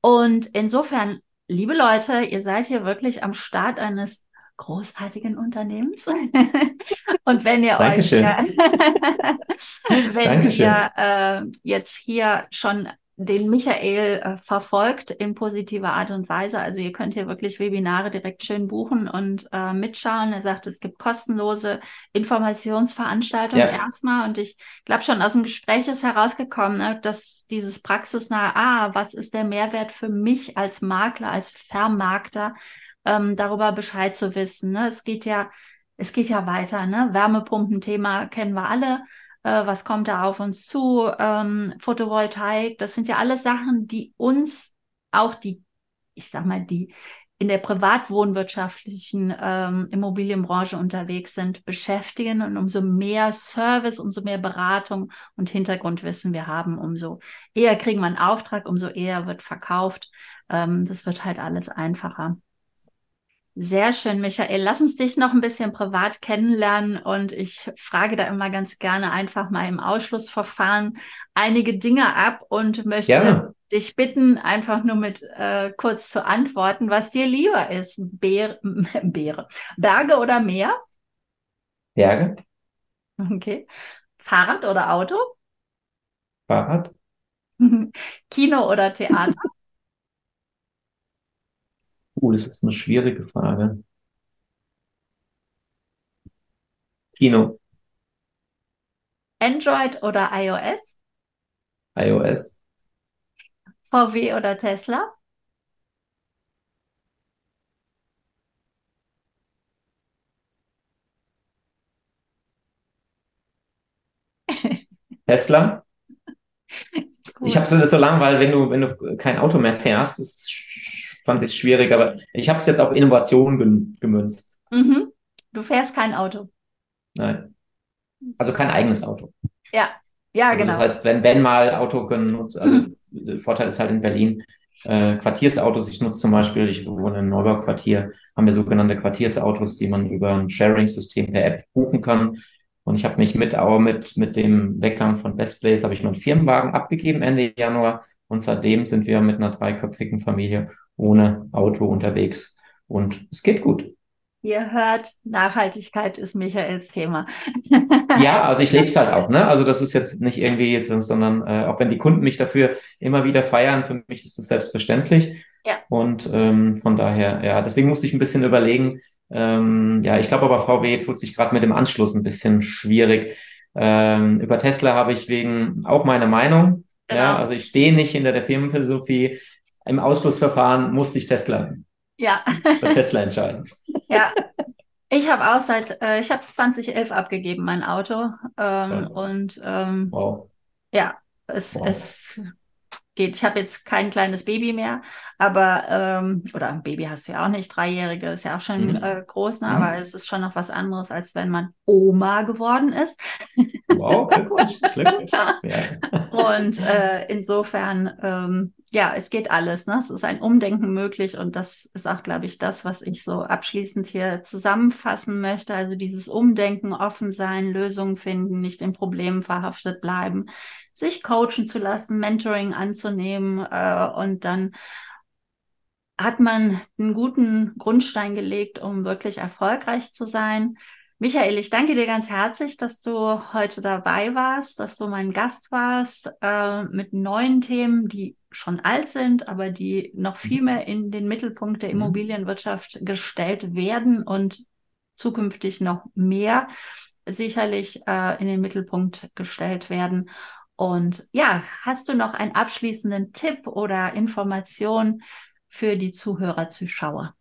Und 0.03 0.45
insofern, 0.53 1.21
liebe 1.49 1.73
Leute, 1.73 2.21
ihr 2.21 2.43
seid 2.43 2.67
hier 2.67 2.85
wirklich 2.85 3.25
am 3.25 3.33
Start 3.33 3.79
eines 3.79 4.24
großartigen 4.57 5.37
Unternehmens. 5.37 6.07
und 7.25 7.45
wenn 7.45 7.65
ihr 7.65 7.77
Dankeschön. 7.77 8.25
euch, 8.25 8.57
wenn 10.15 10.25
Dankeschön. 10.25 10.67
ihr 10.67 10.91
äh, 10.97 11.43
jetzt 11.63 11.97
hier 11.97 12.47
schon 12.51 12.89
den 13.17 13.49
Michael 13.49 14.21
äh, 14.23 14.37
verfolgt 14.37 15.11
in 15.11 15.37
positiver 15.37 15.93
Art 15.93 16.11
und 16.11 16.29
Weise. 16.29 16.59
Also 16.59 16.81
ihr 16.81 16.91
könnt 16.91 17.15
hier 17.15 17.29
wirklich 17.29 17.61
Webinare 17.61 18.11
direkt 18.11 18.43
schön 18.43 18.67
buchen 18.67 19.09
und 19.09 19.47
äh, 19.53 19.73
mitschauen. 19.73 20.33
Er 20.33 20.41
sagt, 20.41 20.67
es 20.67 20.81
gibt 20.81 20.99
kostenlose 20.99 21.79
Informationsveranstaltungen 22.13 23.67
ja. 23.69 23.73
erstmal. 23.73 24.29
Und 24.29 24.39
ich 24.39 24.57
glaube 24.85 25.05
schon 25.05 25.23
aus 25.23 25.33
dem 25.33 25.45
Gespräch 25.45 25.87
ist 25.87 26.03
herausgekommen, 26.03 26.79
ne, 26.79 26.99
dass 27.01 27.47
dieses 27.51 27.81
praxisnahe, 27.81 28.57
ah, 28.57 28.95
was 28.95 29.15
ist 29.15 29.33
der 29.33 29.45
Mehrwert 29.45 29.93
für 29.93 30.09
mich 30.09 30.57
als 30.57 30.83
Makler, 30.83 31.31
als 31.31 31.53
Vermarkter, 31.53 32.55
ähm, 33.05 33.37
darüber 33.37 33.73
Bescheid 33.73 34.17
zu 34.17 34.35
wissen. 34.35 34.73
Ne? 34.73 34.89
Es 34.89 35.05
geht 35.05 35.25
ja, 35.25 35.51
es 35.97 36.13
geht 36.13 36.29
ja 36.29 36.47
weiter. 36.47 36.87
Ne? 36.87 37.09
Wärmepumpenthema 37.13 38.27
kennen 38.27 38.55
wir 38.55 38.69
alle 38.69 39.03
äh, 39.45 39.67
was 39.67 39.85
kommt 39.85 40.09
da 40.09 40.25
auf 40.25 40.41
uns 40.41 40.67
zu, 40.67 41.11
ähm, 41.19 41.75
Photovoltaik, 41.79 42.79
das 42.79 42.95
sind 42.95 43.09
ja 43.09 43.19
alles 43.19 43.45
Sachen, 43.45 43.87
die 43.87 44.13
uns 44.17 44.75
auch 45.13 45.35
die, 45.37 45.63
ich 46.15 46.31
sag 46.31 46.47
mal, 46.47 46.65
die 46.65 46.93
in 47.39 47.49
der 47.49 47.59
privatwohnwirtschaftlichen 47.59 49.35
ähm, 49.39 49.89
Immobilienbranche 49.91 50.77
unterwegs 50.79 51.35
sind, 51.35 51.65
beschäftigen. 51.65 52.43
Und 52.43 52.57
umso 52.57 52.81
mehr 52.81 53.33
Service, 53.33 53.99
umso 53.99 54.23
mehr 54.23 54.39
Beratung 54.39 55.11
und 55.37 55.51
Hintergrundwissen 55.51 56.33
wir 56.33 56.47
haben, 56.47 56.79
umso 56.79 57.19
eher 57.53 57.77
kriegen 57.77 58.01
wir 58.01 58.07
einen 58.07 58.17
Auftrag, 58.19 58.69
umso 58.69 58.87
eher 58.87 59.27
wird 59.27 59.43
verkauft. 59.43 60.11
Ähm, 60.49 60.87
das 60.87 61.07
wird 61.07 61.25
halt 61.25 61.39
alles 61.39 61.69
einfacher. 61.69 62.37
Sehr 63.57 63.93
schön, 63.93 64.21
Michael. 64.21 64.61
Lass 64.63 64.81
uns 64.81 64.97
dich 64.97 65.17
noch 65.17 65.33
ein 65.33 65.41
bisschen 65.41 65.73
privat 65.73 66.21
kennenlernen 66.21 66.97
und 66.97 67.31
ich 67.31 67.71
frage 67.77 68.17
da 68.17 68.25
immer 68.25 68.51
ganz 68.51 68.81
gerne 68.81 69.13
einfach 69.13 69.49
mal 69.51 69.69
im 69.69 69.79
Ausschlussverfahren 69.79 70.99
einige 71.35 71.79
Dinge 71.79 72.17
ab 72.17 72.41
und 72.49 72.85
möchte 72.85 73.13
ja. 73.13 73.53
dich 73.71 73.95
bitten, 73.95 74.39
einfach 74.39 74.83
nur 74.83 74.97
mit 74.97 75.23
äh, 75.37 75.73
kurz 75.77 76.11
zu 76.11 76.27
antworten, 76.27 76.91
was 76.91 77.13
dir 77.13 77.29
lieber 77.29 77.71
ist, 77.71 78.01
Beere, 78.19 78.57
Beere. 79.05 79.47
Berge 79.77 80.19
oder 80.19 80.41
Meer? 80.41 80.75
Berge. 81.95 82.43
Okay. 83.19 83.69
Fahrrad 84.19 84.65
oder 84.65 84.93
Auto? 84.93 85.15
Fahrrad. 86.49 86.93
Kino 88.31 88.69
oder 88.69 88.93
Theater? 88.93 89.41
Uh, 92.25 92.33
das 92.33 92.47
ist 92.47 92.63
eine 92.63 92.73
schwierige 92.73 93.27
Frage. 93.29 93.85
Kino. 97.19 97.59
Android 99.41 100.03
oder 100.03 100.31
iOS? 100.33 100.99
iOS. 101.99 102.59
VW 103.91 104.33
oder 104.33 104.57
Tesla? 104.57 105.13
Tesla. 115.27 115.85
Ich 117.45 117.57
habe 117.57 117.69
das 117.69 117.91
so 117.91 117.99
lang, 117.99 118.21
weil 118.21 118.41
wenn 118.41 118.53
du, 118.53 118.71
wenn 118.71 118.81
du 118.81 119.17
kein 119.19 119.39
Auto 119.39 119.59
mehr 119.59 119.75
fährst, 119.75 120.19
ist 120.19 120.51
fand 121.25 121.43
ich 121.43 121.55
schwierig, 121.55 121.93
aber 121.93 122.19
ich 122.33 122.49
habe 122.49 122.59
es 122.59 122.67
jetzt 122.67 122.81
auf 122.81 122.95
Innovation 122.95 123.97
gemünzt. 124.01 124.57
Mhm. 124.71 125.09
Du 125.53 125.63
fährst 125.63 125.95
kein 125.95 126.15
Auto. 126.15 126.49
Nein. 127.15 127.55
Also 128.39 128.53
kein 128.53 128.71
eigenes 128.71 129.03
Auto. 129.03 129.33
Ja, 129.73 129.91
ja, 130.35 130.51
also 130.51 130.59
genau. 130.59 130.73
Das 130.73 130.83
heißt, 130.83 131.05
wenn 131.05 131.23
Ben 131.23 131.43
mal 131.43 131.75
Auto 131.75 132.07
genutzt, 132.07 132.59
also 132.59 132.75
mhm. 132.75 132.97
der 133.11 133.39
Vorteil 133.39 133.69
ist 133.69 133.79
halt 133.79 133.91
in 133.91 134.01
Berlin, 134.01 134.43
äh, 134.85 135.17
Quartiersautos, 135.17 135.89
ich 135.89 136.01
nutze 136.01 136.21
zum 136.21 136.33
Beispiel, 136.33 136.69
ich 136.69 136.87
wohne 136.87 137.21
im 137.21 137.29
Neubauquartier, 137.29 138.13
haben 138.37 138.47
wir 138.47 138.53
sogenannte 138.53 138.99
Quartiersautos, 138.99 139.77
die 139.77 139.89
man 139.89 140.11
über 140.11 140.35
ein 140.35 140.51
Sharing-System 140.51 141.33
per 141.33 141.45
App 141.45 141.65
buchen 141.73 142.01
kann. 142.03 142.39
Und 142.83 142.97
ich 142.97 143.05
habe 143.05 143.17
mich 143.17 143.35
mit, 143.35 143.57
auch 143.57 143.79
mit, 143.79 144.17
mit 144.17 144.37
dem 144.37 144.81
Weggang 144.83 145.17
von 145.17 145.37
Best 145.37 145.63
Place, 145.63 145.85
habe 145.85 145.95
ich 145.95 146.03
meinen 146.03 146.17
Firmenwagen 146.17 146.73
abgegeben 146.75 147.23
Ende 147.23 147.55
Januar. 147.57 148.05
Und 148.29 148.41
seitdem 148.41 148.85
sind 148.85 149.07
wir 149.07 149.21
mit 149.21 149.37
einer 149.37 149.51
dreiköpfigen 149.51 150.21
Familie 150.21 150.71
ohne 150.97 151.49
Auto 151.53 151.87
unterwegs. 151.87 152.59
Und 152.87 153.27
es 153.31 153.43
geht 153.43 153.63
gut. 153.63 153.91
Ihr 154.43 154.73
hört, 154.73 155.09
Nachhaltigkeit 155.25 156.19
ist 156.19 156.35
Michaels 156.35 156.89
Thema. 156.89 157.27
ja, 158.21 158.43
also 158.43 158.63
ich 158.63 158.73
lebe 158.73 158.85
es 158.85 158.95
halt 158.95 159.11
auch, 159.11 159.31
ne? 159.31 159.49
Also 159.49 159.65
das 159.65 159.81
ist 159.81 159.95
jetzt 159.95 160.21
nicht 160.21 160.37
irgendwie, 160.37 160.85
sondern 161.01 161.47
äh, 161.47 161.65
auch 161.65 161.81
wenn 161.81 161.89
die 161.89 161.97
Kunden 161.97 162.21
mich 162.21 162.37
dafür 162.37 162.77
immer 162.99 163.25
wieder 163.25 163.43
feiern, 163.43 163.85
für 163.85 164.05
mich 164.07 164.27
ist 164.27 164.39
es 164.39 164.49
selbstverständlich. 164.49 165.47
Ja. 165.65 165.79
Und 165.89 166.29
ähm, 166.31 166.77
von 166.77 166.95
daher, 166.95 167.43
ja, 167.43 167.63
deswegen 167.63 167.89
musste 167.89 168.07
ich 168.07 168.13
ein 168.13 168.19
bisschen 168.19 168.45
überlegen. 168.45 169.01
Ähm, 169.31 170.03
ja, 170.05 170.19
ich 170.19 170.29
glaube 170.29 170.45
aber 170.45 170.61
VW 170.61 170.99
tut 170.99 171.19
sich 171.19 171.35
gerade 171.35 171.55
mit 171.55 171.63
dem 171.63 171.73
Anschluss 171.73 172.15
ein 172.15 172.23
bisschen 172.23 172.61
schwierig. 172.61 173.39
Ähm, 173.75 174.41
über 174.41 174.59
Tesla 174.59 174.93
habe 174.93 175.15
ich 175.15 175.27
wegen 175.29 175.87
auch 175.87 176.05
meine 176.05 176.27
Meinung. 176.27 176.85
Genau. 177.09 177.21
Ja, 177.21 177.37
also 177.37 177.53
ich 177.53 177.65
stehe 177.65 177.95
nicht 177.95 178.13
hinter 178.13 178.33
der 178.33 178.45
Firmenphilosophie 178.45 179.39
im 179.85 179.99
Ausschlussverfahren 179.99 180.93
musste 180.93 181.19
ich 181.19 181.27
Tesla, 181.27 181.75
ja. 182.17 182.45
Tesla 182.81 183.23
entscheiden. 183.23 183.65
Ja, 184.07 184.33
ich 185.09 185.29
habe 185.29 185.57
auch 185.57 185.61
seit, 185.61 186.01
äh, 186.03 186.21
ich 186.21 186.31
habe 186.31 186.41
es 186.41 186.55
2011 186.55 187.11
abgegeben, 187.11 187.65
mein 187.65 187.83
Auto. 187.83 188.15
Ähm, 188.15 188.31
ja. 188.57 189.07
Und 189.09 189.61
ähm, 189.65 190.09
wow. 190.13 190.49
ja, 190.93 191.15
es, 191.47 191.75
wow. 191.75 191.87
es 191.87 192.41
geht. 193.15 193.37
Ich 193.37 193.45
habe 193.45 193.61
jetzt 193.61 193.85
kein 193.85 194.11
kleines 194.11 194.45
Baby 194.45 194.73
mehr, 194.73 195.03
aber 195.39 195.85
ähm, 195.89 196.45
oder 196.53 196.69
ein 196.71 196.83
Baby 196.83 197.05
hast 197.05 197.29
du 197.29 197.33
ja 197.33 197.45
auch 197.45 197.49
nicht, 197.49 197.69
dreijährige 197.69 198.31
ist 198.31 198.45
ja 198.45 198.57
auch 198.57 198.61
schon 198.61 198.89
mhm. 198.89 199.03
äh, 199.03 199.23
groß, 199.27 199.61
ne? 199.61 199.69
Mhm. 199.69 199.75
aber 199.75 199.99
es 199.99 200.15
ist 200.15 200.27
schon 200.27 200.41
noch 200.41 200.57
was 200.57 200.71
anderes, 200.71 201.11
als 201.11 201.35
wenn 201.35 201.49
man 201.49 201.75
Oma 201.87 202.43
geworden 202.43 202.93
ist. 202.93 203.21
Wow, 203.89 204.29
Glückwunsch, 204.29 204.81
Glückwunsch. 204.95 205.31
Ja. 205.63 206.29
Und 206.31 206.81
äh, 206.81 207.27
insofern, 207.27 208.13
ähm, 208.23 208.75
ja, 208.95 209.13
es 209.15 209.29
geht 209.31 209.51
alles. 209.51 209.87
Ne? 209.87 209.99
Es 209.99 210.11
ist 210.11 210.25
ein 210.25 210.41
Umdenken 210.41 210.93
möglich 210.93 211.37
und 211.37 211.57
das 211.57 211.85
ist 211.93 212.09
auch, 212.09 212.23
glaube 212.23 212.47
ich, 212.47 212.59
das, 212.59 212.85
was 212.85 213.03
ich 213.03 213.23
so 213.23 213.43
abschließend 213.43 214.07
hier 214.07 214.43
zusammenfassen 214.43 215.41
möchte. 215.41 215.75
Also 215.75 215.97
dieses 215.97 216.29
Umdenken, 216.29 216.93
offen 216.93 217.33
sein, 217.33 217.73
Lösungen 217.73 218.17
finden, 218.17 218.61
nicht 218.61 218.81
in 218.81 218.93
Problemen 218.93 219.43
verhaftet 219.43 220.01
bleiben 220.01 220.47
sich 220.95 221.23
coachen 221.23 221.67
zu 221.67 221.79
lassen, 221.79 222.19
Mentoring 222.19 222.73
anzunehmen 222.73 223.59
äh, 223.59 224.09
und 224.15 224.45
dann 224.45 224.73
hat 226.19 226.39
man 226.39 226.81
einen 226.99 227.15
guten 227.15 227.75
Grundstein 227.77 228.35
gelegt, 228.35 228.79
um 228.79 229.05
wirklich 229.05 229.39
erfolgreich 229.39 230.13
zu 230.13 230.27
sein. 230.27 230.77
Michael, 231.25 231.57
ich 231.57 231.71
danke 231.71 231.95
dir 231.95 232.05
ganz 232.05 232.29
herzlich, 232.29 232.77
dass 232.77 233.01
du 233.01 233.17
heute 233.55 233.81
dabei 233.81 234.35
warst, 234.35 234.79
dass 234.79 234.97
du 234.97 235.07
mein 235.07 235.33
Gast 235.33 235.73
warst 235.73 236.31
äh, 236.43 236.85
mit 236.85 237.15
neuen 237.15 237.63
Themen, 237.63 238.09
die 238.09 238.37
schon 238.51 238.81
alt 238.81 239.09
sind, 239.09 239.49
aber 239.49 239.71
die 239.71 240.13
noch 240.15 240.37
viel 240.37 240.59
mhm. 240.59 240.65
mehr 240.67 240.87
in 240.87 241.11
den 241.11 241.27
Mittelpunkt 241.27 241.81
der 241.81 241.89
mhm. 241.89 242.03
Immobilienwirtschaft 242.03 243.07
gestellt 243.07 243.75
werden 243.75 244.23
und 244.23 244.67
zukünftig 245.15 245.81
noch 245.81 246.05
mehr 246.15 246.69
sicherlich 247.25 248.07
äh, 248.07 248.39
in 248.39 248.47
den 248.47 248.61
Mittelpunkt 248.61 249.31
gestellt 249.35 249.89
werden. 249.89 250.29
Und 250.77 251.27
ja, 251.33 251.63
hast 251.81 252.07
du 252.07 252.13
noch 252.13 252.35
einen 252.35 252.55
abschließenden 252.55 253.33
Tipp 253.33 253.67
oder 253.67 254.13
Information 254.13 255.23
für 255.71 255.97
die 255.97 256.13
Zuhörer, 256.13 256.69
Zuschauer? 256.69 257.35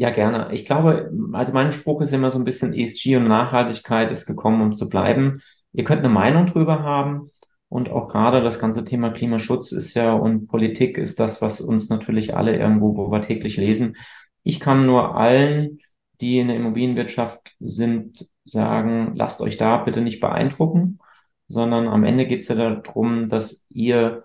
Ja, 0.00 0.08
gerne. 0.08 0.50
Ich 0.54 0.64
glaube, 0.64 1.10
also 1.34 1.52
mein 1.52 1.72
Spruch 1.72 2.00
ist 2.00 2.14
immer 2.14 2.30
so 2.30 2.38
ein 2.38 2.44
bisschen 2.44 2.72
ESG 2.72 3.16
und 3.16 3.28
Nachhaltigkeit 3.28 4.10
ist 4.10 4.24
gekommen, 4.24 4.62
um 4.62 4.74
zu 4.74 4.88
bleiben. 4.88 5.42
Ihr 5.74 5.84
könnt 5.84 5.98
eine 6.00 6.08
Meinung 6.08 6.46
drüber 6.46 6.82
haben. 6.82 7.30
Und 7.68 7.90
auch 7.90 8.08
gerade 8.08 8.42
das 8.42 8.58
ganze 8.58 8.84
Thema 8.84 9.10
Klimaschutz 9.10 9.72
ist 9.72 9.92
ja 9.94 10.14
und 10.14 10.48
Politik 10.48 10.96
ist 10.96 11.20
das, 11.20 11.42
was 11.42 11.60
uns 11.60 11.90
natürlich 11.90 12.34
alle 12.34 12.56
irgendwo, 12.56 12.96
wo 12.96 13.10
wir 13.12 13.20
täglich 13.20 13.58
lesen. 13.58 13.96
Ich 14.42 14.58
kann 14.58 14.86
nur 14.86 15.16
allen, 15.16 15.78
die 16.20 16.38
in 16.38 16.48
der 16.48 16.56
Immobilienwirtschaft 16.56 17.54
sind, 17.60 18.26
sagen, 18.44 19.12
lasst 19.14 19.42
euch 19.42 19.58
da 19.58 19.76
bitte 19.76 20.00
nicht 20.00 20.20
beeindrucken 20.20 20.98
sondern 21.50 21.88
am 21.88 22.04
Ende 22.04 22.26
geht 22.26 22.42
es 22.42 22.48
ja 22.48 22.54
darum, 22.54 23.28
dass 23.28 23.66
ihr 23.70 24.22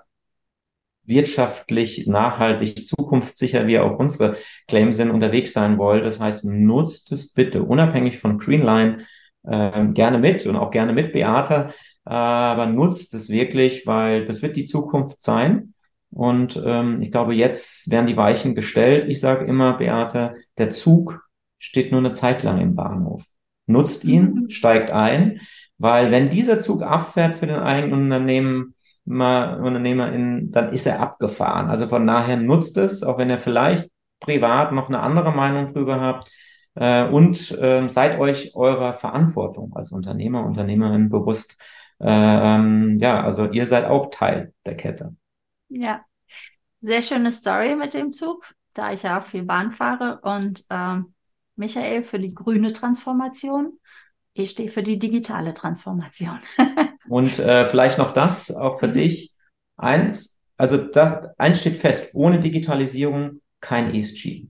wirtschaftlich, 1.08 2.08
nachhaltig, 2.08 2.86
zukunftssicher, 2.86 3.68
wie 3.68 3.80
auch 3.80 3.98
unsere 4.00 4.38
Claims 4.68 4.98
sind, 4.98 5.12
unterwegs 5.12 5.54
sein 5.54 5.78
wollt. 5.78 6.04
Das 6.04 6.20
heißt, 6.20 6.46
nutzt 6.46 7.12
es 7.12 7.34
bitte 7.34 7.64
unabhängig 7.64 8.20
von 8.20 8.38
Greenline 8.38 9.06
äh, 9.44 9.86
gerne 9.94 10.18
mit 10.18 10.46
und 10.46 10.56
auch 10.56 10.72
gerne 10.72 10.94
mit 10.94 11.14
Beata, 11.14 11.70
äh, 12.06 12.14
aber 12.14 12.68
nutzt 12.68 13.14
es 13.14 13.30
wirklich, 13.30 13.86
weil 13.86 14.26
das 14.26 14.42
wird 14.42 14.56
die 14.56 14.66
Zukunft 14.66 15.22
sein. 15.22 15.74
Und 16.12 16.62
ähm, 16.66 17.02
ich 17.02 17.12
glaube, 17.12 17.36
jetzt 17.36 17.92
werden 17.92 18.08
die 18.08 18.18
Weichen 18.18 18.56
gestellt. 18.56 19.06
Ich 19.10 19.20
sage 19.20 19.46
immer, 19.46 19.74
Beate, 19.78 20.36
der 20.58 20.70
Zug 20.70 21.22
steht 21.60 21.92
nur 21.92 22.00
eine 22.00 22.12
Zeit 22.12 22.44
lang 22.44 22.62
im 22.62 22.76
Bahnhof. 22.76 23.24
Nutzt 23.68 24.06
ihn, 24.06 24.34
mhm. 24.34 24.50
steigt 24.50 24.92
ein. 24.92 25.42
Weil 25.78 26.12
wenn 26.12 26.30
dieser 26.30 26.60
Zug 26.60 26.84
abfährt 26.84 27.36
für 27.36 27.48
den 27.48 27.60
eigenen 27.60 28.04
Unternehmen, 28.04 28.75
Unternehmerin, 29.06 30.52
dann 30.52 30.74
ist 30.74 30.88
er 30.88 31.00
abgefahren. 31.00 31.70
Also 31.70 31.88
von 31.88 32.08
daher 32.08 32.38
nutzt 32.38 32.78
es, 32.78 33.04
auch 33.04 33.18
wenn 33.18 33.30
ihr 33.30 33.40
vielleicht 33.40 33.90
privat 34.20 34.72
noch 34.72 34.88
eine 34.88 35.00
andere 35.00 35.32
Meinung 35.32 35.74
drüber 35.74 36.02
habt. 36.02 36.32
Äh, 36.76 37.08
und 37.08 37.52
äh, 37.52 37.88
seid 37.88 38.20
euch 38.20 38.56
eurer 38.56 38.94
Verantwortung 38.94 39.74
als 39.76 39.92
Unternehmer, 39.92 40.46
Unternehmerin 40.46 41.10
bewusst. 41.10 41.62
Äh, 42.00 42.08
ähm, 42.08 42.98
ja, 43.00 43.24
also 43.24 43.50
ihr 43.50 43.66
seid 43.66 43.86
auch 43.86 44.10
Teil 44.10 44.54
der 44.66 44.76
Kette. 44.76 45.16
Ja, 45.70 46.02
sehr 46.82 47.02
schöne 47.02 47.32
Story 47.32 47.76
mit 47.76 47.94
dem 47.94 48.12
Zug, 48.12 48.54
da 48.74 48.92
ich 48.92 49.04
ja 49.04 49.20
auch 49.20 49.24
viel 49.24 49.44
Bahn 49.44 49.72
fahre. 49.72 50.20
Und 50.22 50.66
ähm, 50.70 51.14
Michael 51.56 52.04
für 52.04 52.20
die 52.20 52.34
grüne 52.34 52.74
Transformation 52.74 53.80
ich 54.38 54.52
stehe 54.52 54.70
für 54.70 54.84
die 54.84 55.00
digitale 55.00 55.54
Transformation. 55.54 56.40
Und 57.08 57.40
äh, 57.40 57.66
vielleicht 57.66 57.98
noch 57.98 58.14
das 58.14 58.52
auch 58.52 58.80
für 58.80 58.88
mhm. 58.88 58.94
dich. 58.94 59.32
Eins, 59.78 60.42
also 60.58 60.78
das, 60.78 61.30
eins 61.38 61.60
steht 61.60 61.78
fest, 61.78 62.12
ohne 62.14 62.40
Digitalisierung 62.40 63.42
kein 63.60 63.94
ESG. 63.94 64.48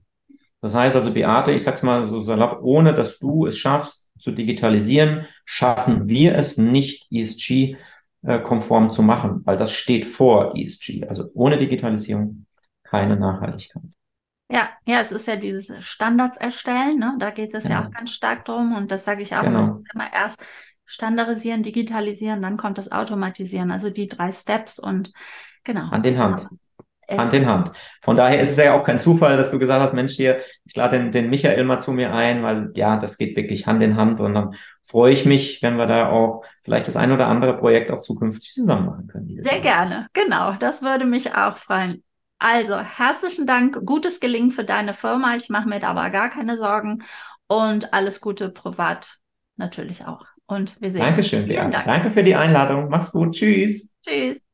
Das 0.60 0.74
heißt 0.74 0.96
also, 0.96 1.12
Beate, 1.12 1.52
ich 1.52 1.62
sag's 1.62 1.82
mal 1.82 2.06
so 2.06 2.20
salopp, 2.20 2.60
ohne 2.62 2.94
dass 2.94 3.18
du 3.18 3.46
es 3.46 3.58
schaffst 3.58 4.10
zu 4.18 4.32
digitalisieren, 4.32 5.26
schaffen 5.44 6.08
wir 6.08 6.34
es 6.36 6.58
nicht 6.58 7.06
ESG 7.10 7.76
äh, 8.22 8.40
konform 8.40 8.90
zu 8.90 9.02
machen, 9.02 9.42
weil 9.44 9.56
das 9.56 9.72
steht 9.72 10.06
vor 10.06 10.56
ESG. 10.56 11.06
Also 11.08 11.30
ohne 11.34 11.58
Digitalisierung 11.58 12.46
keine 12.82 13.16
Nachhaltigkeit. 13.16 13.82
Ja, 14.50 14.70
ja, 14.86 15.00
es 15.00 15.10
ist 15.10 15.26
ja 15.26 15.36
dieses 15.36 15.84
Standards 15.84 16.36
erstellen, 16.36 16.98
ne? 16.98 17.16
Da 17.18 17.30
geht 17.30 17.52
es 17.54 17.64
genau. 17.64 17.74
ja 17.74 17.86
auch 17.86 17.90
ganz 17.90 18.12
stark 18.12 18.44
drum 18.44 18.76
und 18.76 18.92
das 18.92 19.04
sage 19.04 19.22
ich 19.22 19.34
auch 19.34 19.42
genau. 19.42 19.60
es 19.60 19.78
ist 19.78 19.86
immer 19.92 20.12
erst 20.12 20.40
standardisieren, 20.86 21.62
digitalisieren, 21.62 22.42
dann 22.42 22.56
kommt 22.56 22.78
das 22.78 22.92
Automatisieren, 22.92 23.70
also 23.70 23.90
die 23.90 24.08
drei 24.08 24.32
Steps 24.32 24.78
und 24.78 25.12
genau. 25.64 25.90
Hand 25.90 26.06
in 26.06 26.18
Hand. 26.18 26.48
Hand 27.08 27.34
in 27.34 27.46
Hand. 27.46 27.70
Von 28.02 28.16
daher 28.16 28.40
ist 28.40 28.50
es 28.50 28.56
ja 28.56 28.74
auch 28.74 28.82
kein 28.82 28.98
Zufall, 28.98 29.36
dass 29.36 29.50
du 29.50 29.60
gesagt 29.60 29.80
hast, 29.80 29.94
Mensch, 29.94 30.14
hier, 30.14 30.40
ich 30.64 30.74
lade 30.74 30.98
den, 30.98 31.12
den 31.12 31.30
Michael 31.30 31.62
mal 31.62 31.78
zu 31.78 31.92
mir 31.92 32.12
ein, 32.12 32.42
weil 32.42 32.72
ja, 32.74 32.96
das 32.96 33.16
geht 33.16 33.36
wirklich 33.36 33.66
Hand 33.66 33.82
in 33.82 33.96
Hand 33.96 34.18
und 34.18 34.34
dann 34.34 34.56
freue 34.82 35.12
ich 35.12 35.24
mich, 35.24 35.62
wenn 35.62 35.76
wir 35.76 35.86
da 35.86 36.10
auch 36.10 36.44
vielleicht 36.64 36.88
das 36.88 36.96
ein 36.96 37.12
oder 37.12 37.28
andere 37.28 37.56
Projekt 37.56 37.92
auch 37.92 38.00
zukünftig 38.00 38.52
zusammen 38.52 38.86
machen 38.86 39.06
können. 39.06 39.40
Sehr 39.40 39.60
gerne, 39.60 40.08
genau, 40.14 40.54
das 40.54 40.82
würde 40.82 41.04
mich 41.04 41.32
auch 41.34 41.56
freuen. 41.56 42.02
Also, 42.38 42.78
herzlichen 42.78 43.46
Dank. 43.46 43.80
Gutes 43.86 44.20
Gelingen 44.20 44.50
für 44.50 44.64
deine 44.64 44.92
Firma. 44.92 45.36
Ich 45.36 45.48
mache 45.48 45.68
mir 45.68 45.80
da 45.80 45.88
aber 45.88 46.10
gar 46.10 46.28
keine 46.28 46.58
Sorgen. 46.58 47.02
Und 47.46 47.94
alles 47.94 48.20
Gute 48.20 48.50
privat 48.50 49.16
natürlich 49.56 50.04
auch. 50.06 50.26
Und 50.46 50.80
wir 50.80 50.90
sehen 50.90 51.00
uns. 51.00 51.08
Dankeschön, 51.08 51.46
Lea. 51.46 51.56
Dank. 51.56 51.84
Danke 51.84 52.10
für 52.10 52.22
die 52.22 52.34
Einladung. 52.34 52.88
Mach's 52.88 53.12
gut. 53.12 53.34
Tschüss. 53.34 53.92
Tschüss. 54.04 54.45